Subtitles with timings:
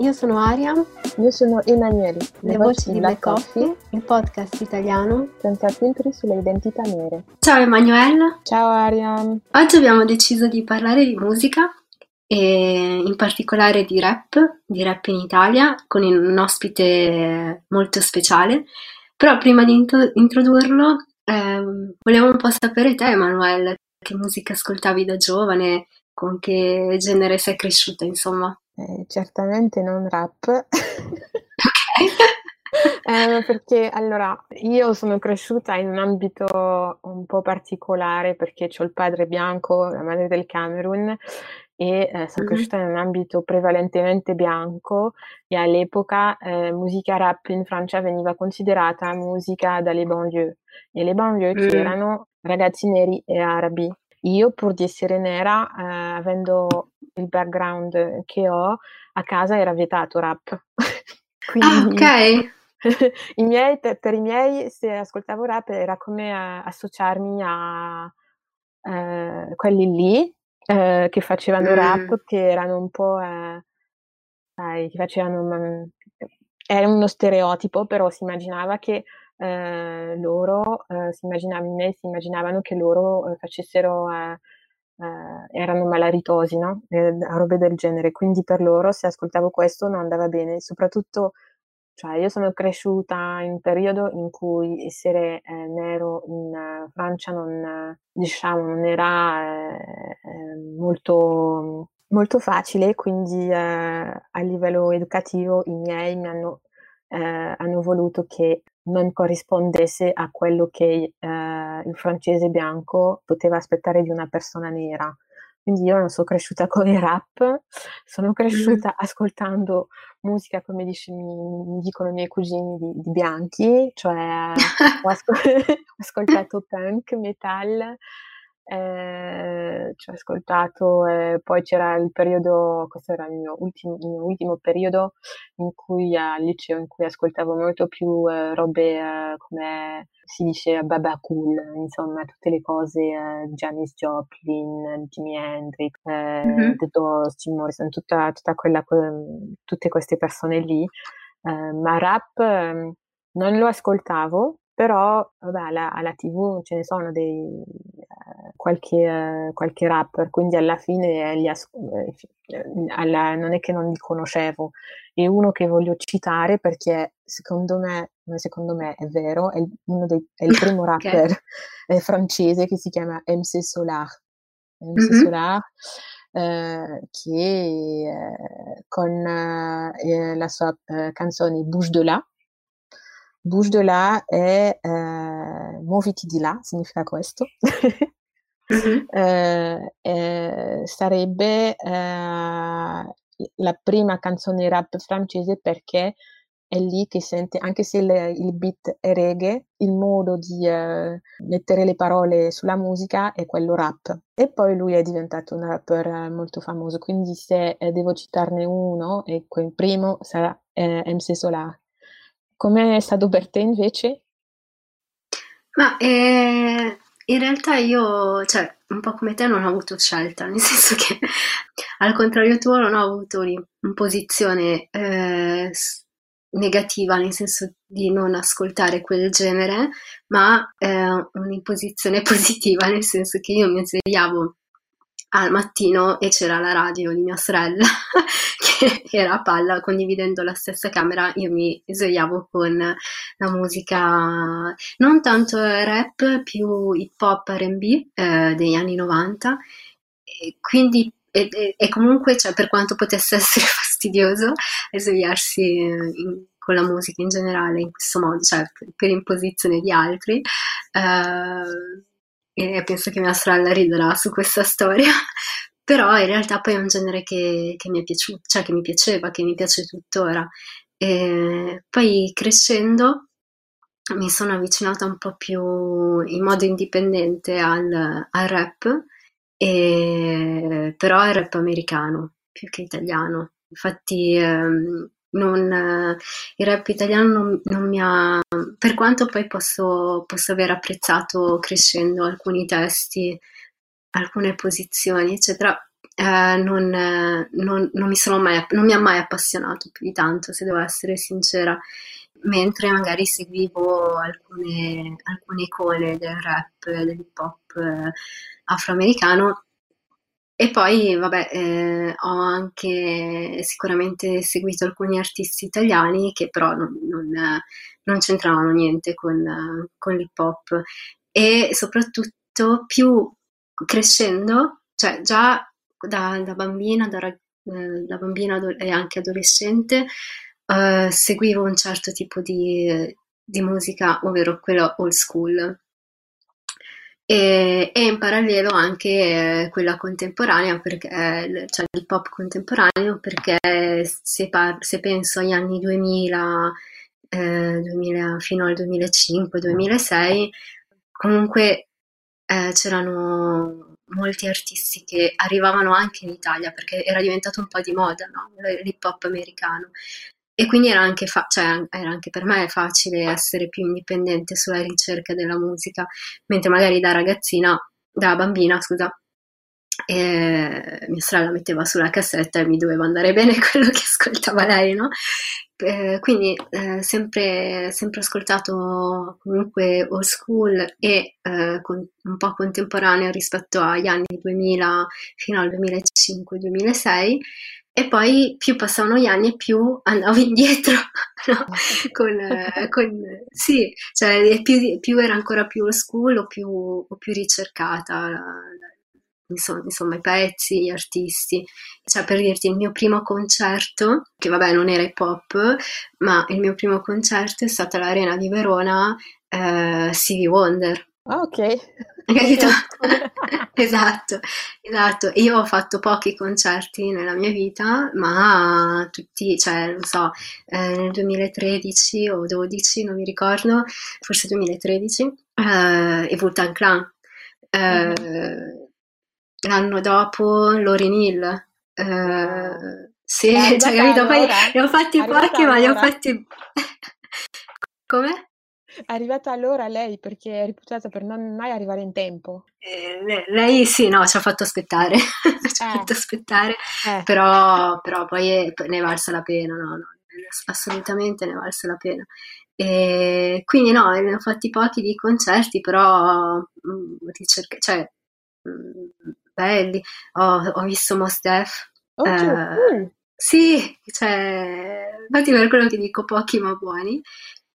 [0.00, 0.72] Io sono Aria.
[1.18, 2.18] Io sono Emanuele.
[2.40, 7.24] Le, Le voci di Black Coffee, Coffee, il podcast italiano senza filtri sulle identità nere.
[7.38, 8.38] Ciao Emanuele.
[8.42, 9.12] Ciao Aria.
[9.50, 11.70] Oggi abbiamo deciso di parlare di musica
[12.26, 18.64] e in particolare di rap, di rap in Italia, con un ospite molto speciale.
[19.14, 25.18] Però prima di introdurlo eh, volevo un po' sapere te Emanuele, che musica ascoltavi da
[25.18, 28.58] giovane, con che genere sei cresciuta insomma.
[28.80, 30.46] Eh, certamente non rap.
[33.04, 38.92] eh, perché allora io sono cresciuta in un ambito un po' particolare perché ho il
[38.92, 41.14] padre bianco, la madre del Camerun
[41.76, 42.46] e eh, sono mm-hmm.
[42.46, 45.12] cresciuta in un ambito prevalentemente bianco
[45.46, 50.58] e all'epoca eh, musica rap in Francia veniva considerata musica dalle banlieue
[50.92, 51.68] e le banlieue mm.
[51.76, 53.92] erano ragazzi neri e arabi.
[54.24, 56.90] Io pur di essere nera, eh, avendo
[57.20, 58.78] il background che ho,
[59.12, 60.64] a casa era vietato rap.
[61.50, 62.58] Quindi, ah, ok.
[63.36, 68.12] I miei, per, per, i miei, se ascoltavo rap era come a, associarmi a
[68.82, 70.34] eh, quelli lì
[70.66, 71.74] eh, che facevano mm.
[71.74, 73.64] rap, che erano un po', eh,
[74.54, 75.90] sai, che facevano, man,
[76.66, 79.04] era uno stereotipo, però si immaginava che
[79.36, 84.08] eh, loro, eh, si immaginavano, si immaginavano che loro eh, facessero
[85.00, 86.82] eh, erano malaritosi, no?
[86.88, 88.12] Eh, robe del genere.
[88.12, 90.60] Quindi per loro se ascoltavo questo non andava bene.
[90.60, 91.32] Soprattutto,
[91.94, 96.52] cioè io sono cresciuta in un periodo in cui essere eh, nero in
[96.86, 99.78] uh, Francia non, diciamo, non era eh,
[100.22, 106.60] eh, molto, molto facile, quindi a livello educativo i miei mi hanno,
[107.08, 114.10] hanno voluto che non corrispondesse a quello che eh, il francese bianco poteva aspettare di
[114.10, 115.14] una persona nera.
[115.62, 117.62] Quindi io non sono cresciuta con il rap,
[118.04, 119.88] sono cresciuta ascoltando
[120.20, 124.54] musica, come dice, mi, mi dicono i miei cugini, di, di bianchi, cioè
[125.04, 125.36] ho, ascol-
[125.68, 127.96] ho ascoltato punk, metal,
[128.64, 134.08] eh, ci ho ascoltato e poi c'era il periodo, questo era il mio ultimo, il
[134.08, 135.14] mio ultimo periodo
[135.56, 140.82] in cui al liceo in cui ascoltavo molto più eh, robe eh, come si dice
[140.82, 146.76] Baba Cool, insomma tutte le cose eh, Janis Joplin, Jimi Hendrix, mm-hmm.
[146.76, 148.84] tutto Jim Morrison, tutta, tutta quella,
[149.64, 152.92] tutte queste persone lì, eh, ma rap ehm,
[153.32, 157.62] non lo ascoltavo però vabbè, alla, alla, TV ce ne sono dei,
[157.98, 163.72] eh, qualche, eh, qualche, rapper, quindi alla fine li as- eh, alla, non è che
[163.72, 164.70] non li conoscevo.
[165.12, 170.46] E uno che voglio citare perché secondo me, secondo me è vero, è, dei, è
[170.46, 171.30] il primo rapper
[171.86, 172.00] okay.
[172.00, 174.08] francese che si chiama MC Solar.
[174.78, 175.22] MC mm-hmm.
[175.22, 175.60] Solar
[176.32, 180.74] eh, che eh, con eh, la sua
[181.12, 182.24] canzone Bouge de là
[183.42, 184.88] Bouge de là è eh,
[185.82, 187.46] muoviti di là, significa questo.
[188.72, 189.04] mm-hmm.
[189.10, 193.14] eh, eh, sarebbe eh,
[193.56, 196.14] la prima canzone rap francese perché
[196.68, 201.20] è lì che sente, anche se le, il beat è reggae, il modo di eh,
[201.48, 204.16] mettere le parole sulla musica è quello rap.
[204.34, 209.24] E poi lui è diventato un rapper molto famoso, quindi se eh, devo citarne uno,
[209.24, 211.79] ecco, il primo sarà MC Solar.
[212.60, 214.24] Come è stato per te invece?
[215.76, 220.60] Ma eh, in realtà io, cioè, un po' come te non ho avuto scelta, nel
[220.60, 221.18] senso che
[222.00, 225.70] al contrario tuo non ho avuto un'imposizione eh,
[226.50, 229.88] negativa, nel senso di non ascoltare quel genere,
[230.26, 234.56] ma eh, un'imposizione positiva, nel senso che io mi svegliavo
[235.30, 237.84] al mattino e c'era la radio di mia sorella
[238.58, 242.76] che era a palla condividendo la stessa camera io mi svegliavo con
[243.36, 249.58] la musica non tanto rap più hip hop R&B eh, degli anni 90
[250.24, 254.52] e quindi e, e, e comunque, cioè, per quanto potesse essere fastidioso
[254.90, 258.64] svegliarsi in, con la musica in generale in questo modo, cioè
[258.96, 260.40] per imposizione di altri,
[260.92, 262.02] eh,
[262.60, 265.10] e penso che mia sorella riderà su questa storia,
[265.84, 268.80] però in realtà poi è un genere che, che mi è piaciuto, cioè che mi
[268.82, 270.46] piaceva, che mi piace tuttora.
[270.96, 273.28] E poi crescendo
[274.16, 279.04] mi sono avvicinata un po' più in modo indipendente al, al rap,
[279.56, 283.52] e, però al rap americano più che italiano.
[283.68, 286.16] Infatti ehm, non,
[286.56, 288.40] il rap italiano non, non, mi ha,
[288.78, 293.38] per quanto poi posso, posso aver apprezzato crescendo alcuni testi,
[294.10, 295.76] alcune posizioni, eccetera,
[296.14, 296.88] eh, non,
[297.50, 300.78] non, non, mi sono mai, non mi ha mai appassionato più di tanto, se devo
[300.78, 301.78] essere sincera,
[302.42, 308.12] mentre magari seguivo alcune, alcune icone del rap, dell'hip hop eh,
[308.64, 309.64] afroamericano
[310.62, 317.30] e poi, vabbè, eh, ho anche sicuramente seguito alcuni artisti italiani che però non, non,
[318.02, 319.42] non c'entravano niente con,
[319.96, 320.82] con, l'hip hop.
[321.30, 323.32] E soprattutto più
[323.86, 325.66] crescendo, cioè già
[326.06, 330.04] da, da bambina, da, eh, da bambina e anche adolescente,
[330.66, 335.80] eh, seguivo un certo tipo di, di musica, ovvero quella old school,
[337.32, 341.08] e, in parallelo anche eh, quella contemporanea, perché,
[341.68, 343.56] cioè l'hip hop contemporaneo, perché
[344.04, 346.72] se, par- se penso agli anni 2000,
[347.28, 350.48] eh, 2000 fino al 2005-2006,
[351.12, 351.88] comunque
[352.46, 357.92] eh, c'erano molti artisti che arrivavano anche in Italia perché era diventato un po' di
[357.92, 358.50] moda no?
[358.82, 359.90] l'hip hop americano
[360.54, 364.82] e quindi era anche, fa- cioè, era anche, per me facile essere più indipendente sulla
[364.82, 366.06] ricerca della musica,
[366.46, 367.78] mentre magari da ragazzina,
[368.12, 369.10] da bambina, scusa,
[370.06, 374.94] eh, mia sorella metteva sulla cassetta e mi doveva andare bene quello che ascoltava lei,
[374.94, 375.08] no?
[375.76, 383.30] Eh, quindi eh, sempre, sempre ascoltato comunque old school e eh, con, un po' contemporaneo
[383.30, 385.06] rispetto agli anni 2000
[385.36, 387.38] fino al 2005-2006
[387.92, 391.64] e poi più passavano gli anni e più andavo indietro, no?
[392.12, 392.36] con,
[392.88, 398.30] con, sì, cioè più, più, era ancora più old school o più, o più ricercata,
[399.48, 401.64] insomma, insomma, i pezzi, gli artisti.
[402.04, 405.76] Cioè per dirti il mio primo concerto, che vabbè non era hip hop,
[406.18, 409.16] ma il mio primo concerto è stato all'Arena di Verona,
[409.48, 411.08] eh, Stevie Wonder.
[411.24, 411.76] Ah, ok.
[412.24, 412.66] Capito?
[413.74, 414.40] esatto,
[414.80, 415.30] esatto.
[415.34, 420.30] Io ho fatto pochi concerti nella mia vita, ma tutti, cioè, non so,
[420.66, 423.84] eh, nel 2013 o 2012, non mi ricordo,
[424.20, 427.12] forse 2013, eh, e Vultan Clan.
[427.68, 428.88] Eh, mm.
[429.68, 431.66] L'anno dopo Lauryn Hill.
[431.94, 434.26] Eh, sì, cioè, capito?
[434.26, 436.46] Poi ne ho fatti pochi, ma li ho fatti...
[438.06, 438.49] Come?
[438.96, 442.64] È arrivata allora lei perché è reputata per non mai arrivare in tempo.
[442.78, 445.16] Eh, lei sì, no, ci ha fatto aspettare,
[445.72, 445.96] ci ha eh.
[445.98, 446.76] fatto aspettare,
[447.06, 447.22] eh.
[447.24, 450.06] però, però, poi ne è valsa la pena, no, no,
[450.66, 452.24] assolutamente ne è valsa la pena.
[452.74, 458.10] E quindi no, ne ho fatti pochi di concerti, però mh, mm, ricerca, cioè,
[458.62, 460.02] mh, mm, belli.
[460.32, 461.90] Ho, ho visto Mos Def.
[462.14, 467.20] Oh, eh, sì, cioè, infatti per quello che dico pochi ma buoni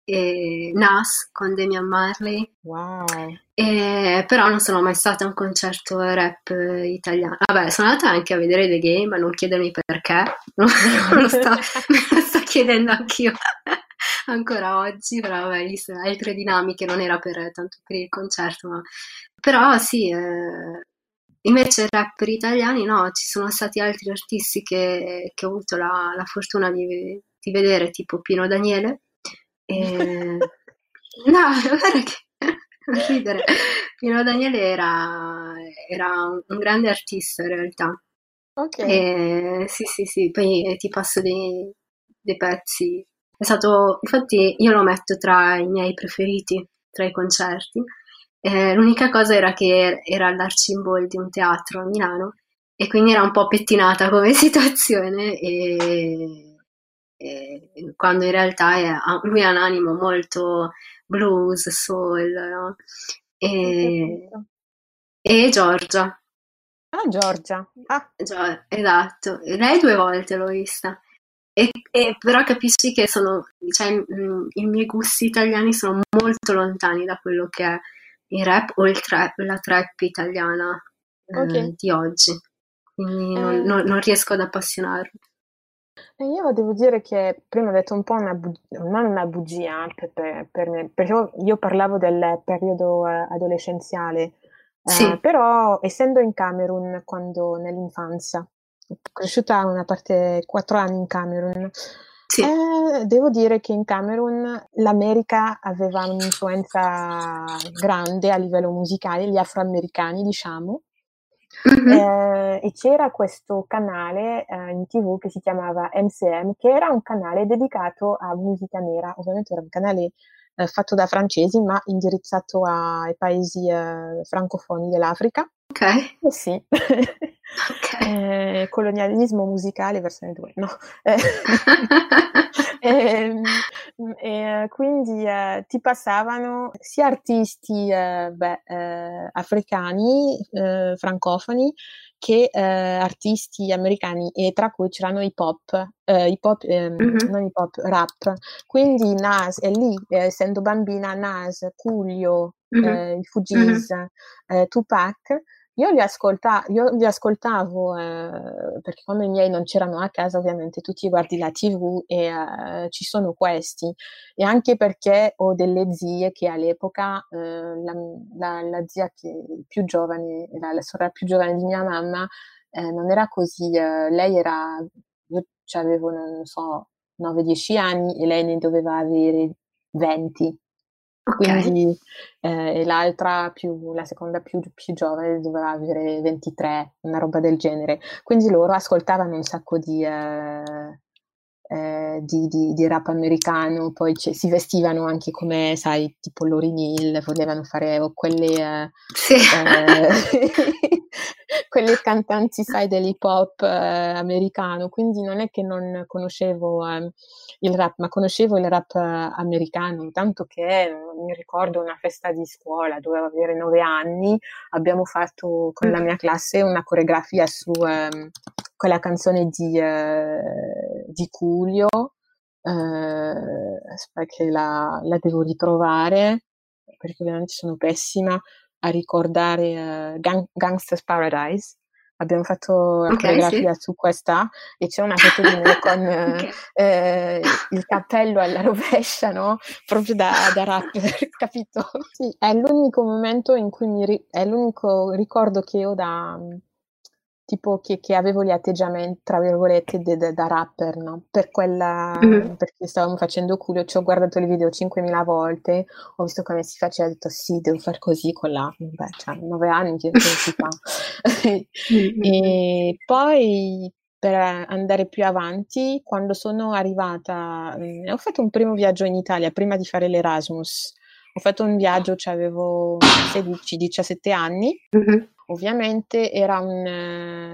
[0.05, 2.55] e Nas con Damian Marley.
[2.61, 3.05] Wow.
[3.53, 7.37] E, però non sono mai stata a un concerto rap italiano.
[7.45, 10.23] Vabbè, sono andata anche a vedere The Game, ma non chiedermi perché,
[10.55, 10.67] non,
[11.11, 13.31] lo sto, me lo sto chiedendo anch'io
[14.27, 15.65] ancora oggi, però vabbè,
[16.05, 18.81] altre dinamiche, non era per, tanto per il concerto, ma...
[19.39, 20.81] però sì, eh,
[21.41, 26.25] invece rapper italiani no, ci sono stati altri artisti che, che ho avuto la, la
[26.25, 29.01] fortuna di, di vedere, tipo Pino Daniele,
[29.65, 30.37] e...
[31.25, 32.15] no, guarda che
[32.85, 33.43] non ridere.
[33.97, 35.53] Pino Daniele era,
[35.89, 38.03] era un, un, grande artista in realtà.
[38.55, 38.79] Ok.
[38.79, 41.71] E, sì, sì, sì, poi ti passo dei,
[42.19, 43.05] dei pezzi.
[43.37, 47.83] È stato, infatti, io lo metto tra i miei preferiti, tra i concerti.
[48.39, 52.33] Eh, l'unica cosa era che era all'Arcimbol di un teatro a Milano
[52.75, 56.52] e quindi era un po' pettinata come situazione e
[57.23, 60.73] eh, quando in realtà è, lui ha un animo molto
[61.05, 62.75] blues, soul, no?
[63.37, 64.29] e,
[65.21, 66.17] e Giorgia.
[66.89, 67.67] Ah, Giorgia.
[67.87, 68.11] Ah.
[68.15, 70.99] Gio- esatto, lei due volte l'ho vista.
[71.53, 77.05] E, e, però capisci che sono, cioè, mh, i miei gusti italiani sono molto lontani
[77.05, 77.79] da quello che è
[78.27, 80.81] il rap o il trap, la trap italiana
[81.25, 81.73] eh, okay.
[81.77, 82.31] di oggi.
[82.95, 85.19] quindi non, non, non riesco ad appassionarmi.
[86.23, 90.47] Io devo dire che prima ho detto un po' una bu- non una bugia per,
[90.51, 94.33] per, me, perché io parlavo del periodo eh, adolescenziale,
[94.83, 95.03] Sì.
[95.11, 98.45] eh, però essendo in Camerun quando nell'infanzia,
[99.11, 101.69] cresciuta una parte quattro anni in Camerun,
[102.27, 102.41] Sì.
[102.41, 107.45] eh, devo dire che in Camerun l'America aveva un'influenza
[107.79, 110.81] grande a livello musicale, gli afroamericani, diciamo.
[111.63, 111.91] Mhm.
[111.91, 117.01] Eh, e c'era questo canale eh, in tv che si chiamava MCM, che era un
[117.01, 120.11] canale dedicato a musica nera, ovviamente era un canale
[120.55, 125.49] eh, fatto da francesi, ma indirizzato ai paesi eh, francofoni dell'Africa.
[125.69, 125.81] Ok,
[126.21, 126.61] Eh sì,
[127.69, 128.01] ok.
[128.01, 130.67] Eh, colonialismo musicale versione 2, no.
[131.03, 131.15] Eh,
[132.81, 133.41] Ehm,
[134.21, 141.73] e quindi eh, ti passavano sia artisti eh, beh, eh, africani, eh, francofoni,
[142.17, 147.29] che eh, artisti americani e tra cui c'erano hip hop, eh, hip hop ehm, Mhm.
[147.31, 148.33] non hip hop, rap.
[148.67, 152.83] Quindi Nas, e lì, eh, essendo bambina, Nas, Coolio, Mhm.
[152.85, 153.89] eh, i Fugees,
[154.47, 155.41] eh, Tupac,
[155.75, 160.37] io li, ascolta- io li ascoltavo eh, perché quando i miei non c'erano a casa,
[160.37, 163.91] ovviamente tu ti guardi la TV e eh, ci sono questi.
[164.35, 167.93] E anche perché ho delle zie che all'epoca, eh, la,
[168.37, 169.11] la- la zia
[169.67, 172.27] più giovane, la, la sorella più giovane di mia mamma,
[172.69, 174.77] eh, non era così, eh, lei era,
[175.27, 179.55] io avevo, non so, 9-10 anni e lei ne doveva avere
[179.91, 180.55] 20.
[181.25, 181.37] Ok.
[181.61, 181.97] Quindi
[182.41, 187.57] eh, e l'altra più, la seconda più, più giovane doveva avere 23, una roba del
[187.57, 187.99] genere.
[188.23, 190.99] Quindi loro ascoltavano un sacco di, eh,
[191.69, 196.77] eh, di, di- di rap americano, poi ci- si vestivano anche come, sai, tipo Lauryn
[196.77, 199.35] Hill, volevano fare quelle, eh, Sì.
[201.73, 204.89] eh, quelle cantanti, sai, dell'hip hop eh, americano.
[204.89, 207.11] Quindi non è che non conoscevo eh,
[207.59, 210.93] il rap, ma conoscevo il rap eh, americano, tanto che eh,
[211.25, 214.37] mi ricordo una festa di scuola, dovevo avere nove anni,
[214.69, 218.29] abbiamo fatto con la mia classe una coreografia su ehm,
[218.75, 221.87] quella canzone di, eh, di Coolio,
[222.61, 222.71] eh,
[223.91, 226.43] aspetta che la, la devo ritrovare,
[226.97, 228.39] perché ovviamente sono pessima
[228.83, 231.77] a ricordare eh, Gang- Gangsta's Paradise.
[232.17, 236.31] Abbiamo fatto la Ok, coreografia su questa e c'è una foto di me con eh,
[236.31, 236.55] Ok.
[236.73, 239.57] eh, il cappello alla rovescia, no?
[239.85, 241.89] Proprio da, da rapper, capito?
[242.11, 246.37] Sì, è l'unico momento in cui mi ri- è l'unico ricordo che ho da
[247.45, 251.23] tipo che, che avevo gli atteggiamenti, tra virgolette, de- de- da rapper, no?
[251.29, 252.55] Per quella, Mhm.
[252.55, 255.85] perché stavamo facendo culo, ci ho guardato il video 5.000 volte,
[256.17, 259.35] ho visto come si faceva, ho detto sì, devo fare così con la, beh, cioè,
[259.35, 260.67] 9 anni, che, si fa?
[262.21, 269.03] E poi per andare più avanti, quando sono arrivata, mm, ho fatto un primo viaggio
[269.03, 270.93] in Italia prima di fare l'Erasmus.
[271.35, 272.97] Ho fatto un viaggio, cioè avevo
[273.33, 274.79] 16-17 anni.
[274.91, 275.32] Mhm.
[275.47, 276.85] Ovviamente era un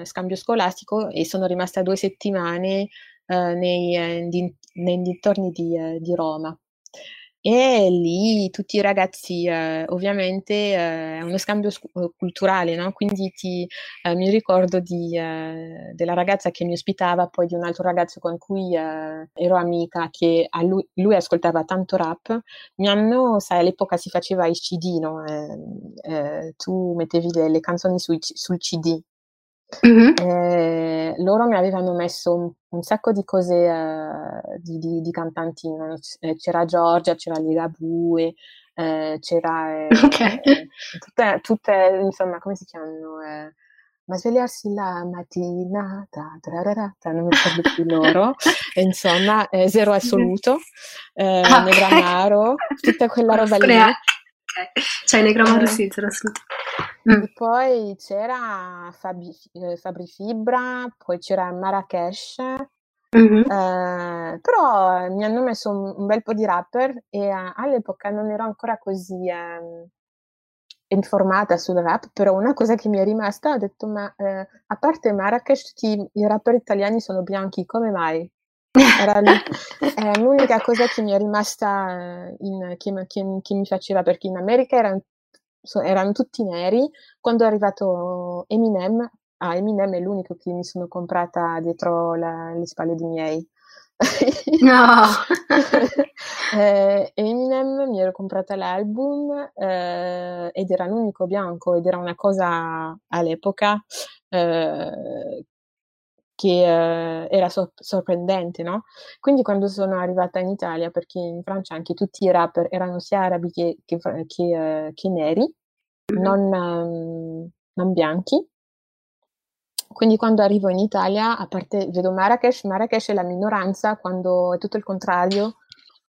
[0.01, 2.89] eh, scambio scolastico e sono rimasta due settimane
[3.25, 4.29] eh, nei, eh,
[4.73, 6.57] nei dintorni di, di Roma.
[7.41, 12.91] E lì tutti i ragazzi, eh, ovviamente, eh, è uno scambio scu- eh, culturale, no?
[12.91, 13.65] Quindi ti,
[14.03, 18.19] eh, mi ricordo di, eh, della ragazza che mi ospitava, poi di un altro ragazzo
[18.19, 22.39] con cui ero amica, che lui, lui ascoltava tanto rap.
[22.75, 25.23] Mi hanno, sai, all'epoca si faceva i CD, no?
[25.25, 25.57] Eh,
[26.13, 28.99] eh, tu mettevi le, le canzoni sui sul CD.
[29.81, 30.13] Mhm.
[30.19, 35.69] Eh, loro mi avevano messo un, un sacco di cose eh, di, di- di cantanti,
[35.69, 35.95] no?
[36.19, 38.33] Eh, c'era Giorgia, c'era Ligabue,
[38.73, 40.43] eh, c'era eh, Ok.
[40.99, 43.21] tutte, tutte, insomma, come si chiamano?
[43.21, 43.53] Eh,
[44.05, 48.33] ma svegliarsi la mattina, ta, ta, non mi ricordo più loro,
[48.73, 50.57] e insomma, eh, zero assoluto,
[51.13, 51.65] eh, Ah, ok.
[51.65, 53.67] Negramaro, tutta quella roba lì.
[55.05, 55.67] Cioè, Negramaro Eh.
[55.67, 56.41] sì, zero assoluto.
[57.07, 57.23] Mm.
[57.33, 62.37] Poi c'era Fabi- eh, Fabri Fibra, poi c'era Marrakesh,
[63.15, 63.43] Mhm.
[63.51, 68.29] eh, però mi hanno messo un, un bel po' di rapper e eh, all'epoca non
[68.31, 69.87] ero ancora così ehm,
[70.89, 74.75] informata sul rap, però una cosa che mi è rimasta, ho detto, ma eh, a
[74.77, 78.29] parte Marrakesh, tutti i rapper italiani sono bianchi, come mai?
[78.99, 79.19] Era
[80.19, 84.27] l'unica cosa che mi è rimasta, eh, in- che, mi- che che mi faceva, perché
[84.27, 85.01] in America erano,
[85.61, 86.89] so- erano tutti neri.
[87.19, 92.65] Quando è arrivato Eminem, ah, Eminem è l'unico che mi sono comprata dietro la- le
[92.67, 93.47] spalle di miei.
[94.61, 95.05] No.
[96.51, 102.97] Eh, Eminem mi ero comprata l'album eh, ed era l'unico bianco ed era una cosa
[103.09, 103.79] all'epoca
[104.29, 105.45] eh,
[106.39, 108.83] che eh, era so- sorprendente, no?
[109.19, 113.23] Quindi quando sono arrivata in Italia, perché in Francia anche tutti i rapper erano sia
[113.23, 114.43] arabi che, che, che,
[114.87, 115.53] uh, che neri,
[116.13, 116.21] mm-hmm.
[116.21, 118.41] non, um, non, bianchi.
[119.91, 124.57] Quindi quando arrivo in Italia, a parte vedo Marrakesh, Marrakesh è la minoranza, quando è
[124.59, 125.57] tutto il contrario,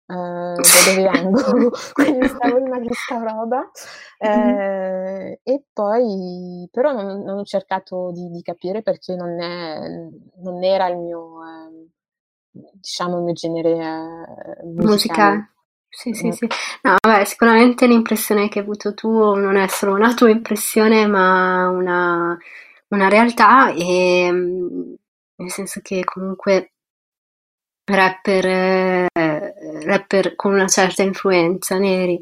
[0.06, 3.70] uh, da dove vengo, quindi stavo in questa roba.
[4.18, 9.78] Eh, e poi, però non, non ho cercato di, di, capire perché non, è,
[10.42, 11.88] non era il mio, eh,
[12.74, 15.50] diciamo, il mio genere eh, musicale.
[15.88, 16.30] Sì, sì, mm.
[16.30, 16.46] sì.
[16.82, 21.68] No, vabbè, sicuramente l'impressione che hai avuto tu non è solo una tua impressione, ma
[21.70, 22.36] una,
[22.88, 24.94] una realtà e mm,
[25.36, 26.72] nel senso che comunque
[27.84, 29.06] rapper, eh,
[29.84, 32.18] rapper con una certa influenza neri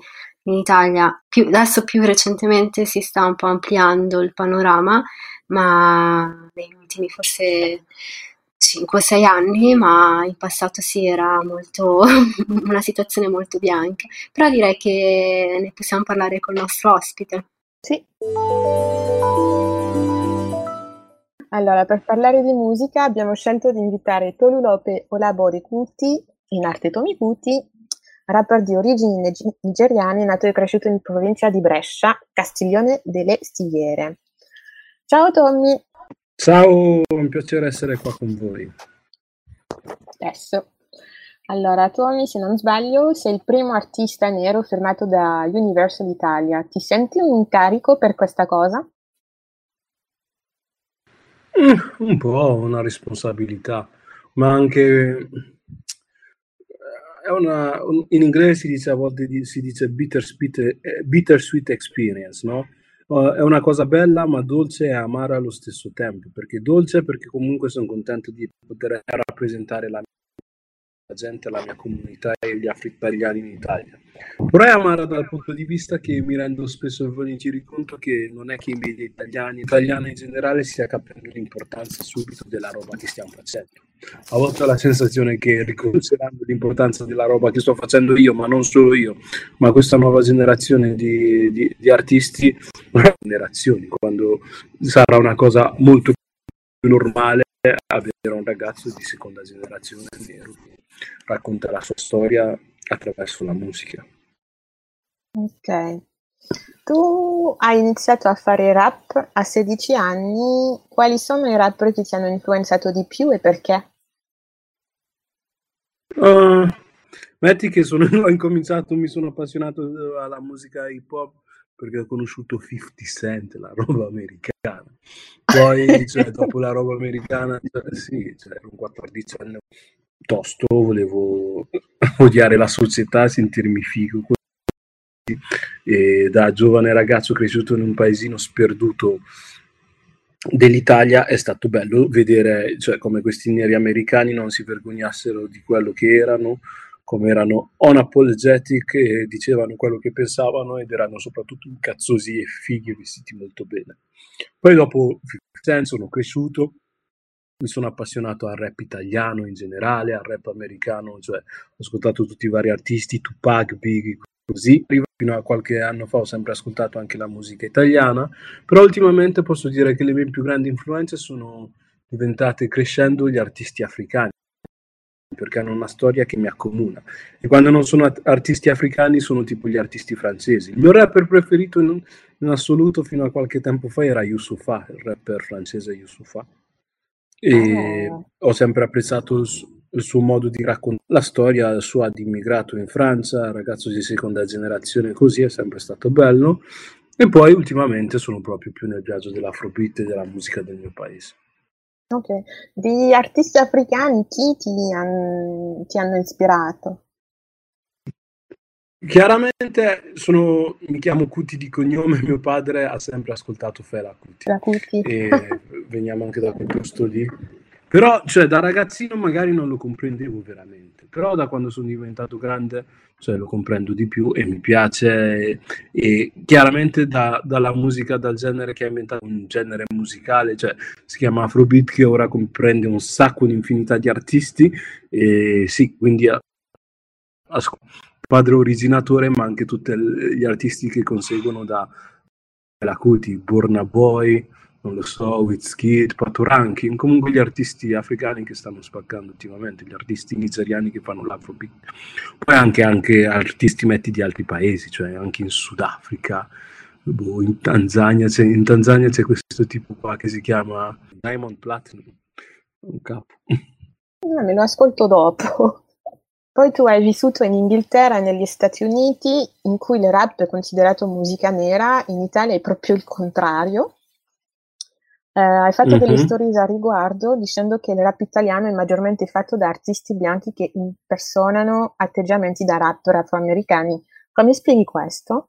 [0.46, 5.02] in Italia, più, adesso più recentemente si sta un po' ampliando il panorama,
[5.46, 7.84] ma negli ultimi forse
[8.58, 12.02] 5-6 anni, ma in passato si era molto
[12.64, 14.06] una situazione molto bianca.
[14.32, 17.44] Però direi che ne possiamo parlare col nostro ospite.
[17.80, 18.04] Sì.
[21.50, 26.22] Allora, per parlare di musica abbiamo scelto di invitare Tolulope Olabode Kuti,
[26.56, 27.62] in arte Tomi Kuti,
[28.26, 34.18] rapper di origini nigeriane, nato e cresciuto in provincia di Brescia, Castiglione delle Stiviere.
[35.04, 35.82] Ciao Tommy!
[36.36, 38.70] Ciao, è un piacere essere qua con voi.
[40.18, 40.68] Adesso.
[41.46, 46.66] Allora, Tommy, se non sbaglio, sei il primo artista nero firmato da Universal Italia.
[46.68, 48.86] Ti senti un incarico per questa cosa?
[51.60, 53.86] Mm, un po' una responsabilità,
[54.34, 55.28] ma anche
[57.24, 62.46] è una, un, in inglese si dice a volte si dice bittersweet, eh, bittersweet experience,
[62.46, 62.68] no?
[63.06, 67.26] Uh, è una cosa bella ma dolce e amara allo stesso tempo, perché dolce perché
[67.26, 70.02] comunque sono contento di poter rappresentare la
[71.06, 73.98] la gente, la mia comunità e gli africani in Italia.
[74.50, 78.30] Però è amara dal punto di vista che mi rendo spesso e volentieri conto che
[78.32, 82.96] non è che i media italiani, italiani in generale, stia capendo l'importanza subito della roba
[82.96, 83.82] che stiamo facendo.
[84.30, 88.46] A volte ho la sensazione che riconosceranno l'importanza della roba che sto facendo io, ma
[88.46, 89.16] non solo io,
[89.58, 92.56] ma questa nuova generazione di, di, di artisti,
[93.18, 94.40] generazioni, quando
[94.80, 96.12] sarà una cosa molto
[96.80, 97.42] più normale
[97.86, 100.52] avere un ragazzo di seconda generazione nero
[101.26, 104.04] racconta la sua storia attraverso la musica.
[105.36, 106.02] Ok.
[106.84, 112.14] Tu hai iniziato a fare rap a 16 anni, quali sono i rapper che ti
[112.14, 113.92] hanno influenzato di più e perché?
[116.16, 116.66] Uh,
[117.38, 121.42] metti che sono, ho incominciato, mi sono appassionato alla musica hip hop
[121.74, 124.84] perché ho conosciuto 50 Cent, la roba americana.
[125.44, 129.58] Poi, cioè, dopo la roba americana, cioè, sì, cioè, ero un 14 anni
[130.24, 131.68] tosto, volevo
[132.18, 134.22] odiare la società, sentirmi figo.
[135.84, 139.20] E da giovane ragazzo cresciuto in un paesino sperduto
[140.46, 145.92] dell'Italia è stato bello vedere cioè, come questi neri americani non si vergognassero di quello
[145.92, 146.60] che erano,
[147.02, 153.34] come erano unapologetic e dicevano quello che pensavano ed erano soprattutto incazzosi e fighi vestiti
[153.34, 153.98] molto bene.
[154.58, 155.20] Poi dopo
[155.82, 156.74] sono cresciuto
[157.64, 162.44] mi sono appassionato al rap italiano in generale, al rap americano, cioè ho ascoltato tutti
[162.44, 164.84] i vari artisti, Tupac, Biggie, così.
[165.16, 168.28] Fino a qualche anno fa ho sempre ascoltato anche la musica italiana,
[168.66, 171.72] però ultimamente posso dire che le mie più grandi influenze sono
[172.06, 174.30] diventate crescendo gli artisti africani
[175.34, 177.02] perché hanno una storia che mi accomuna
[177.40, 180.72] e quando non sono artisti africani sono tipo gli artisti francesi.
[180.72, 182.00] Il mio rapper preferito in,
[182.38, 186.46] in assoluto fino a qualche tempo fa era Youssoufa, il rapper francese Youssoufa
[187.38, 188.30] e oh.
[188.38, 189.48] ho sempre apprezzato il,
[189.90, 194.44] il, suo modo di raccontare la storia sua di immigrato in Francia, ragazzo di seconda
[194.44, 196.60] generazione così, è sempre stato bello.
[197.16, 201.34] E poi ultimamente sono proprio più nel viaggio dell'afrobeat e della musica del mio paese.
[202.08, 202.28] Ok,
[202.74, 207.04] di artisti africani chi ti, han, ti hanno ispirato?
[209.06, 214.44] Chiaramente sono, mi chiamo Cuti di cognome, mio padre ha sempre ascoltato Fela Cuti.
[214.60, 215.00] Cuti.
[215.00, 217.26] E veniamo anche da quel posto lì.
[217.88, 222.84] Però, cioè, da ragazzino magari non lo comprendevo veramente, però da quando sono diventato grande,
[223.18, 225.10] cioè, lo comprendo di più e mi piace.
[225.12, 225.60] E,
[225.92, 231.18] e chiaramente da, dalla musica, dal genere che ha inventato un genere musicale, cioè, si
[231.18, 234.72] chiama Afrobeat, che ora comprende un sacco, un'infinità di artisti.
[235.08, 236.28] E sì, quindi
[237.46, 237.86] ascolto
[238.34, 241.88] padre originatore, ma anche tutti gli artisti che conseguono da
[242.84, 244.44] la Cuti, Burna Boy,
[244.80, 250.34] non lo so, Wizkid, Patoranking, comunque gli artisti africani che stanno spaccando ultimamente, gli artisti
[250.34, 251.70] nigeriani che fanno l'afrobeat,
[252.36, 256.48] poi anche, anche artisti metti di altri paesi, cioè anche in Sudafrica,
[257.04, 262.12] boh, in, Tanzania, in Tanzania c'è questo tipo qua che si chiama Diamond Platinum,
[262.88, 263.32] un capo.
[263.46, 265.83] Ah, me lo ascolto dopo.
[266.54, 270.46] Poi tu hai vissuto in Inghilterra e negli Stati Uniti, in cui il rap è
[270.46, 273.96] considerato musica nera, in Italia è proprio il contrario.
[275.32, 275.98] Eh, hai fatto mm-hmm.
[275.98, 280.52] delle stories a riguardo dicendo che il rap italiano è maggiormente fatto da artisti bianchi
[280.52, 284.00] che impersonano atteggiamenti da rapper afroamericani.
[284.30, 285.48] Come spieghi questo?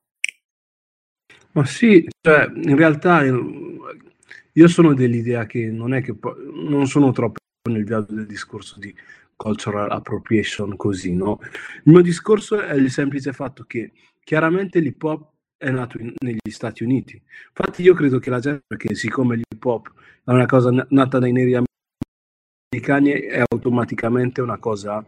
[1.52, 6.18] Ma sì, cioè, in realtà io sono dell'idea che non è che
[6.52, 7.38] non sono troppo
[7.70, 8.92] nel viaggio del discorso di
[9.36, 11.40] cultural appropriation così, no?
[11.84, 13.92] Il mio discorso è il semplice fatto che
[14.24, 17.22] chiaramente l'hip hop è nato in, negli Stati Uniti.
[17.50, 19.92] Infatti io credo che la gente, perché siccome l'hip hop
[20.24, 21.56] è una cosa nata dai neri
[22.72, 25.06] americani, è automaticamente una cosa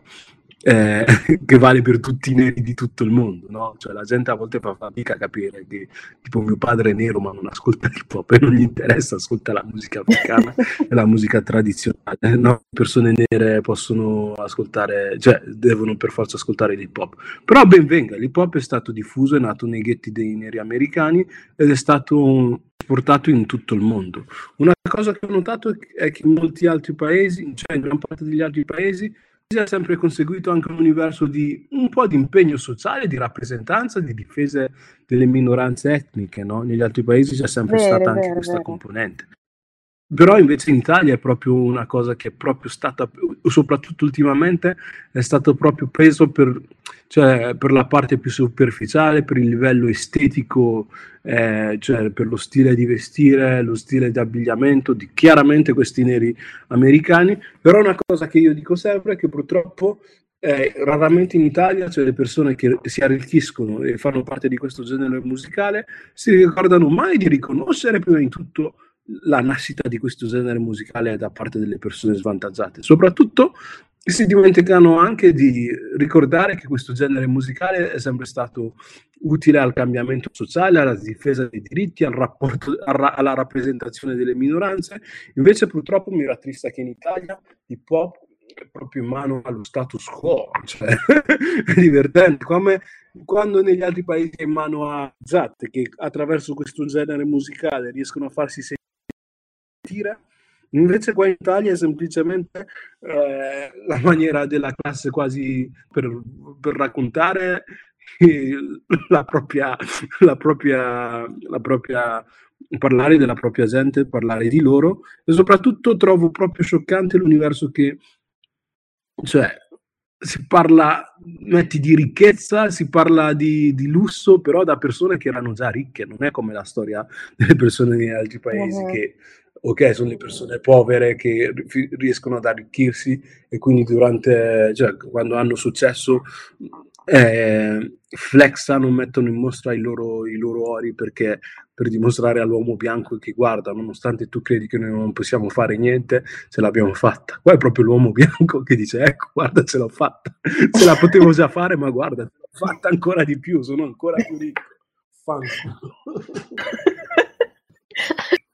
[0.61, 1.05] eh,
[1.45, 3.75] che vale per tutti i neri di tutto il mondo, no?
[3.77, 5.87] Cioè la gente a volte fa fatica a capire che
[6.21, 9.53] tipo mio padre è nero ma non ascolta hip hop e non gli interessa, ascolta
[9.53, 12.63] la musica africana e la musica tradizionale, no?
[12.69, 17.15] Persone nere possono ascoltare, cioè devono per forza ascoltare l'hip hop.
[17.45, 21.25] Però ben venga, l'hip hop è stato diffuso, è nato nei ghetti dei neri americani
[21.55, 24.25] ed è stato portato in tutto il mondo.
[24.57, 28.23] Una cosa che ho notato è che in molti altri paesi, cioè in gran parte
[28.23, 29.13] degli altri paesi,
[29.49, 34.01] si è sempre conseguito anche un universo di un po' di impegno sociale, di rappresentanza,
[34.01, 34.69] di difesa
[35.05, 36.63] delle minoranze etniche, no?
[36.63, 38.63] Negli altri paesi c'è sempre vero, stata anche vero, questa vero.
[38.63, 39.27] componente.
[40.13, 43.09] Però invece in Italia è proprio una cosa che è proprio stata,
[43.43, 44.77] soprattutto ultimamente,
[45.11, 46.61] è stato proprio preso per,
[47.07, 50.87] cioè, per la parte più superficiale, per il livello estetico,
[51.23, 56.33] eh, cioè per lo stile di vestire, lo stile di abbigliamento di chiaramente questi neri
[56.67, 57.37] americani.
[57.59, 59.99] Però una cosa che io dico sempre è che purtroppo
[60.39, 64.83] eh, raramente in Italia cioè le persone che si arricchiscono e fanno parte di questo
[64.83, 68.75] genere musicale si ricordano mai di riconoscere prima di tutto
[69.23, 72.81] la nascita di questo genere musicale da parte delle persone svantaggiate.
[72.81, 73.53] Soprattutto
[73.99, 78.75] si dimenticano anche di ricordare che questo genere musicale è sempre stato
[79.21, 85.01] utile al cambiamento sociale, alla difesa dei diritti, al rapporto, alla rappresentazione delle minoranze.
[85.35, 90.05] Invece purtroppo mi rattrista che in Italia l'hip hop è proprio in mano allo status
[90.05, 92.81] quo, cioè, è divertente, come
[93.25, 98.25] quando negli altri paesi è in mano a Zat, che attraverso questo genere musicale riescono
[98.25, 98.85] a farsi sentire
[99.87, 100.19] mentire.
[100.71, 102.67] Invece qua in Italia è semplicemente
[102.99, 106.21] eh, la maniera della classe quasi per,
[106.59, 107.63] per raccontare
[109.07, 109.77] la propria,
[110.19, 112.25] la propria, la propria
[112.77, 117.97] parlare della propria gente, parlare di loro e soprattutto trovo proprio scioccante l'universo che
[119.23, 119.55] cioè
[120.19, 125.53] si parla metti di ricchezza, si parla di, di, lusso, però da persone che erano
[125.53, 128.91] già ricche, non è come la storia delle persone negli altri paesi uh-huh.
[128.91, 129.15] che
[129.61, 131.53] ok, sono le persone povere che
[131.97, 136.21] riescono ad arricchirsi e quindi durante, cioè, quando hanno successo
[137.05, 141.39] eh, flexano, mettono in mostra i loro, i loro ori perché
[141.73, 146.23] per dimostrare all'uomo bianco che guarda, nonostante tu credi che noi non possiamo fare niente,
[146.49, 147.39] ce l'abbiamo fatta.
[147.41, 150.35] Qua è proprio l'uomo bianco che dice, ecco, guarda, ce l'ho fatta.
[150.71, 154.37] Ce la potevo già fare, ma guarda, l'ho fatta ancora di più, sono ancora più
[154.37, 154.61] ricco.
[155.23, 155.79] Fanculo.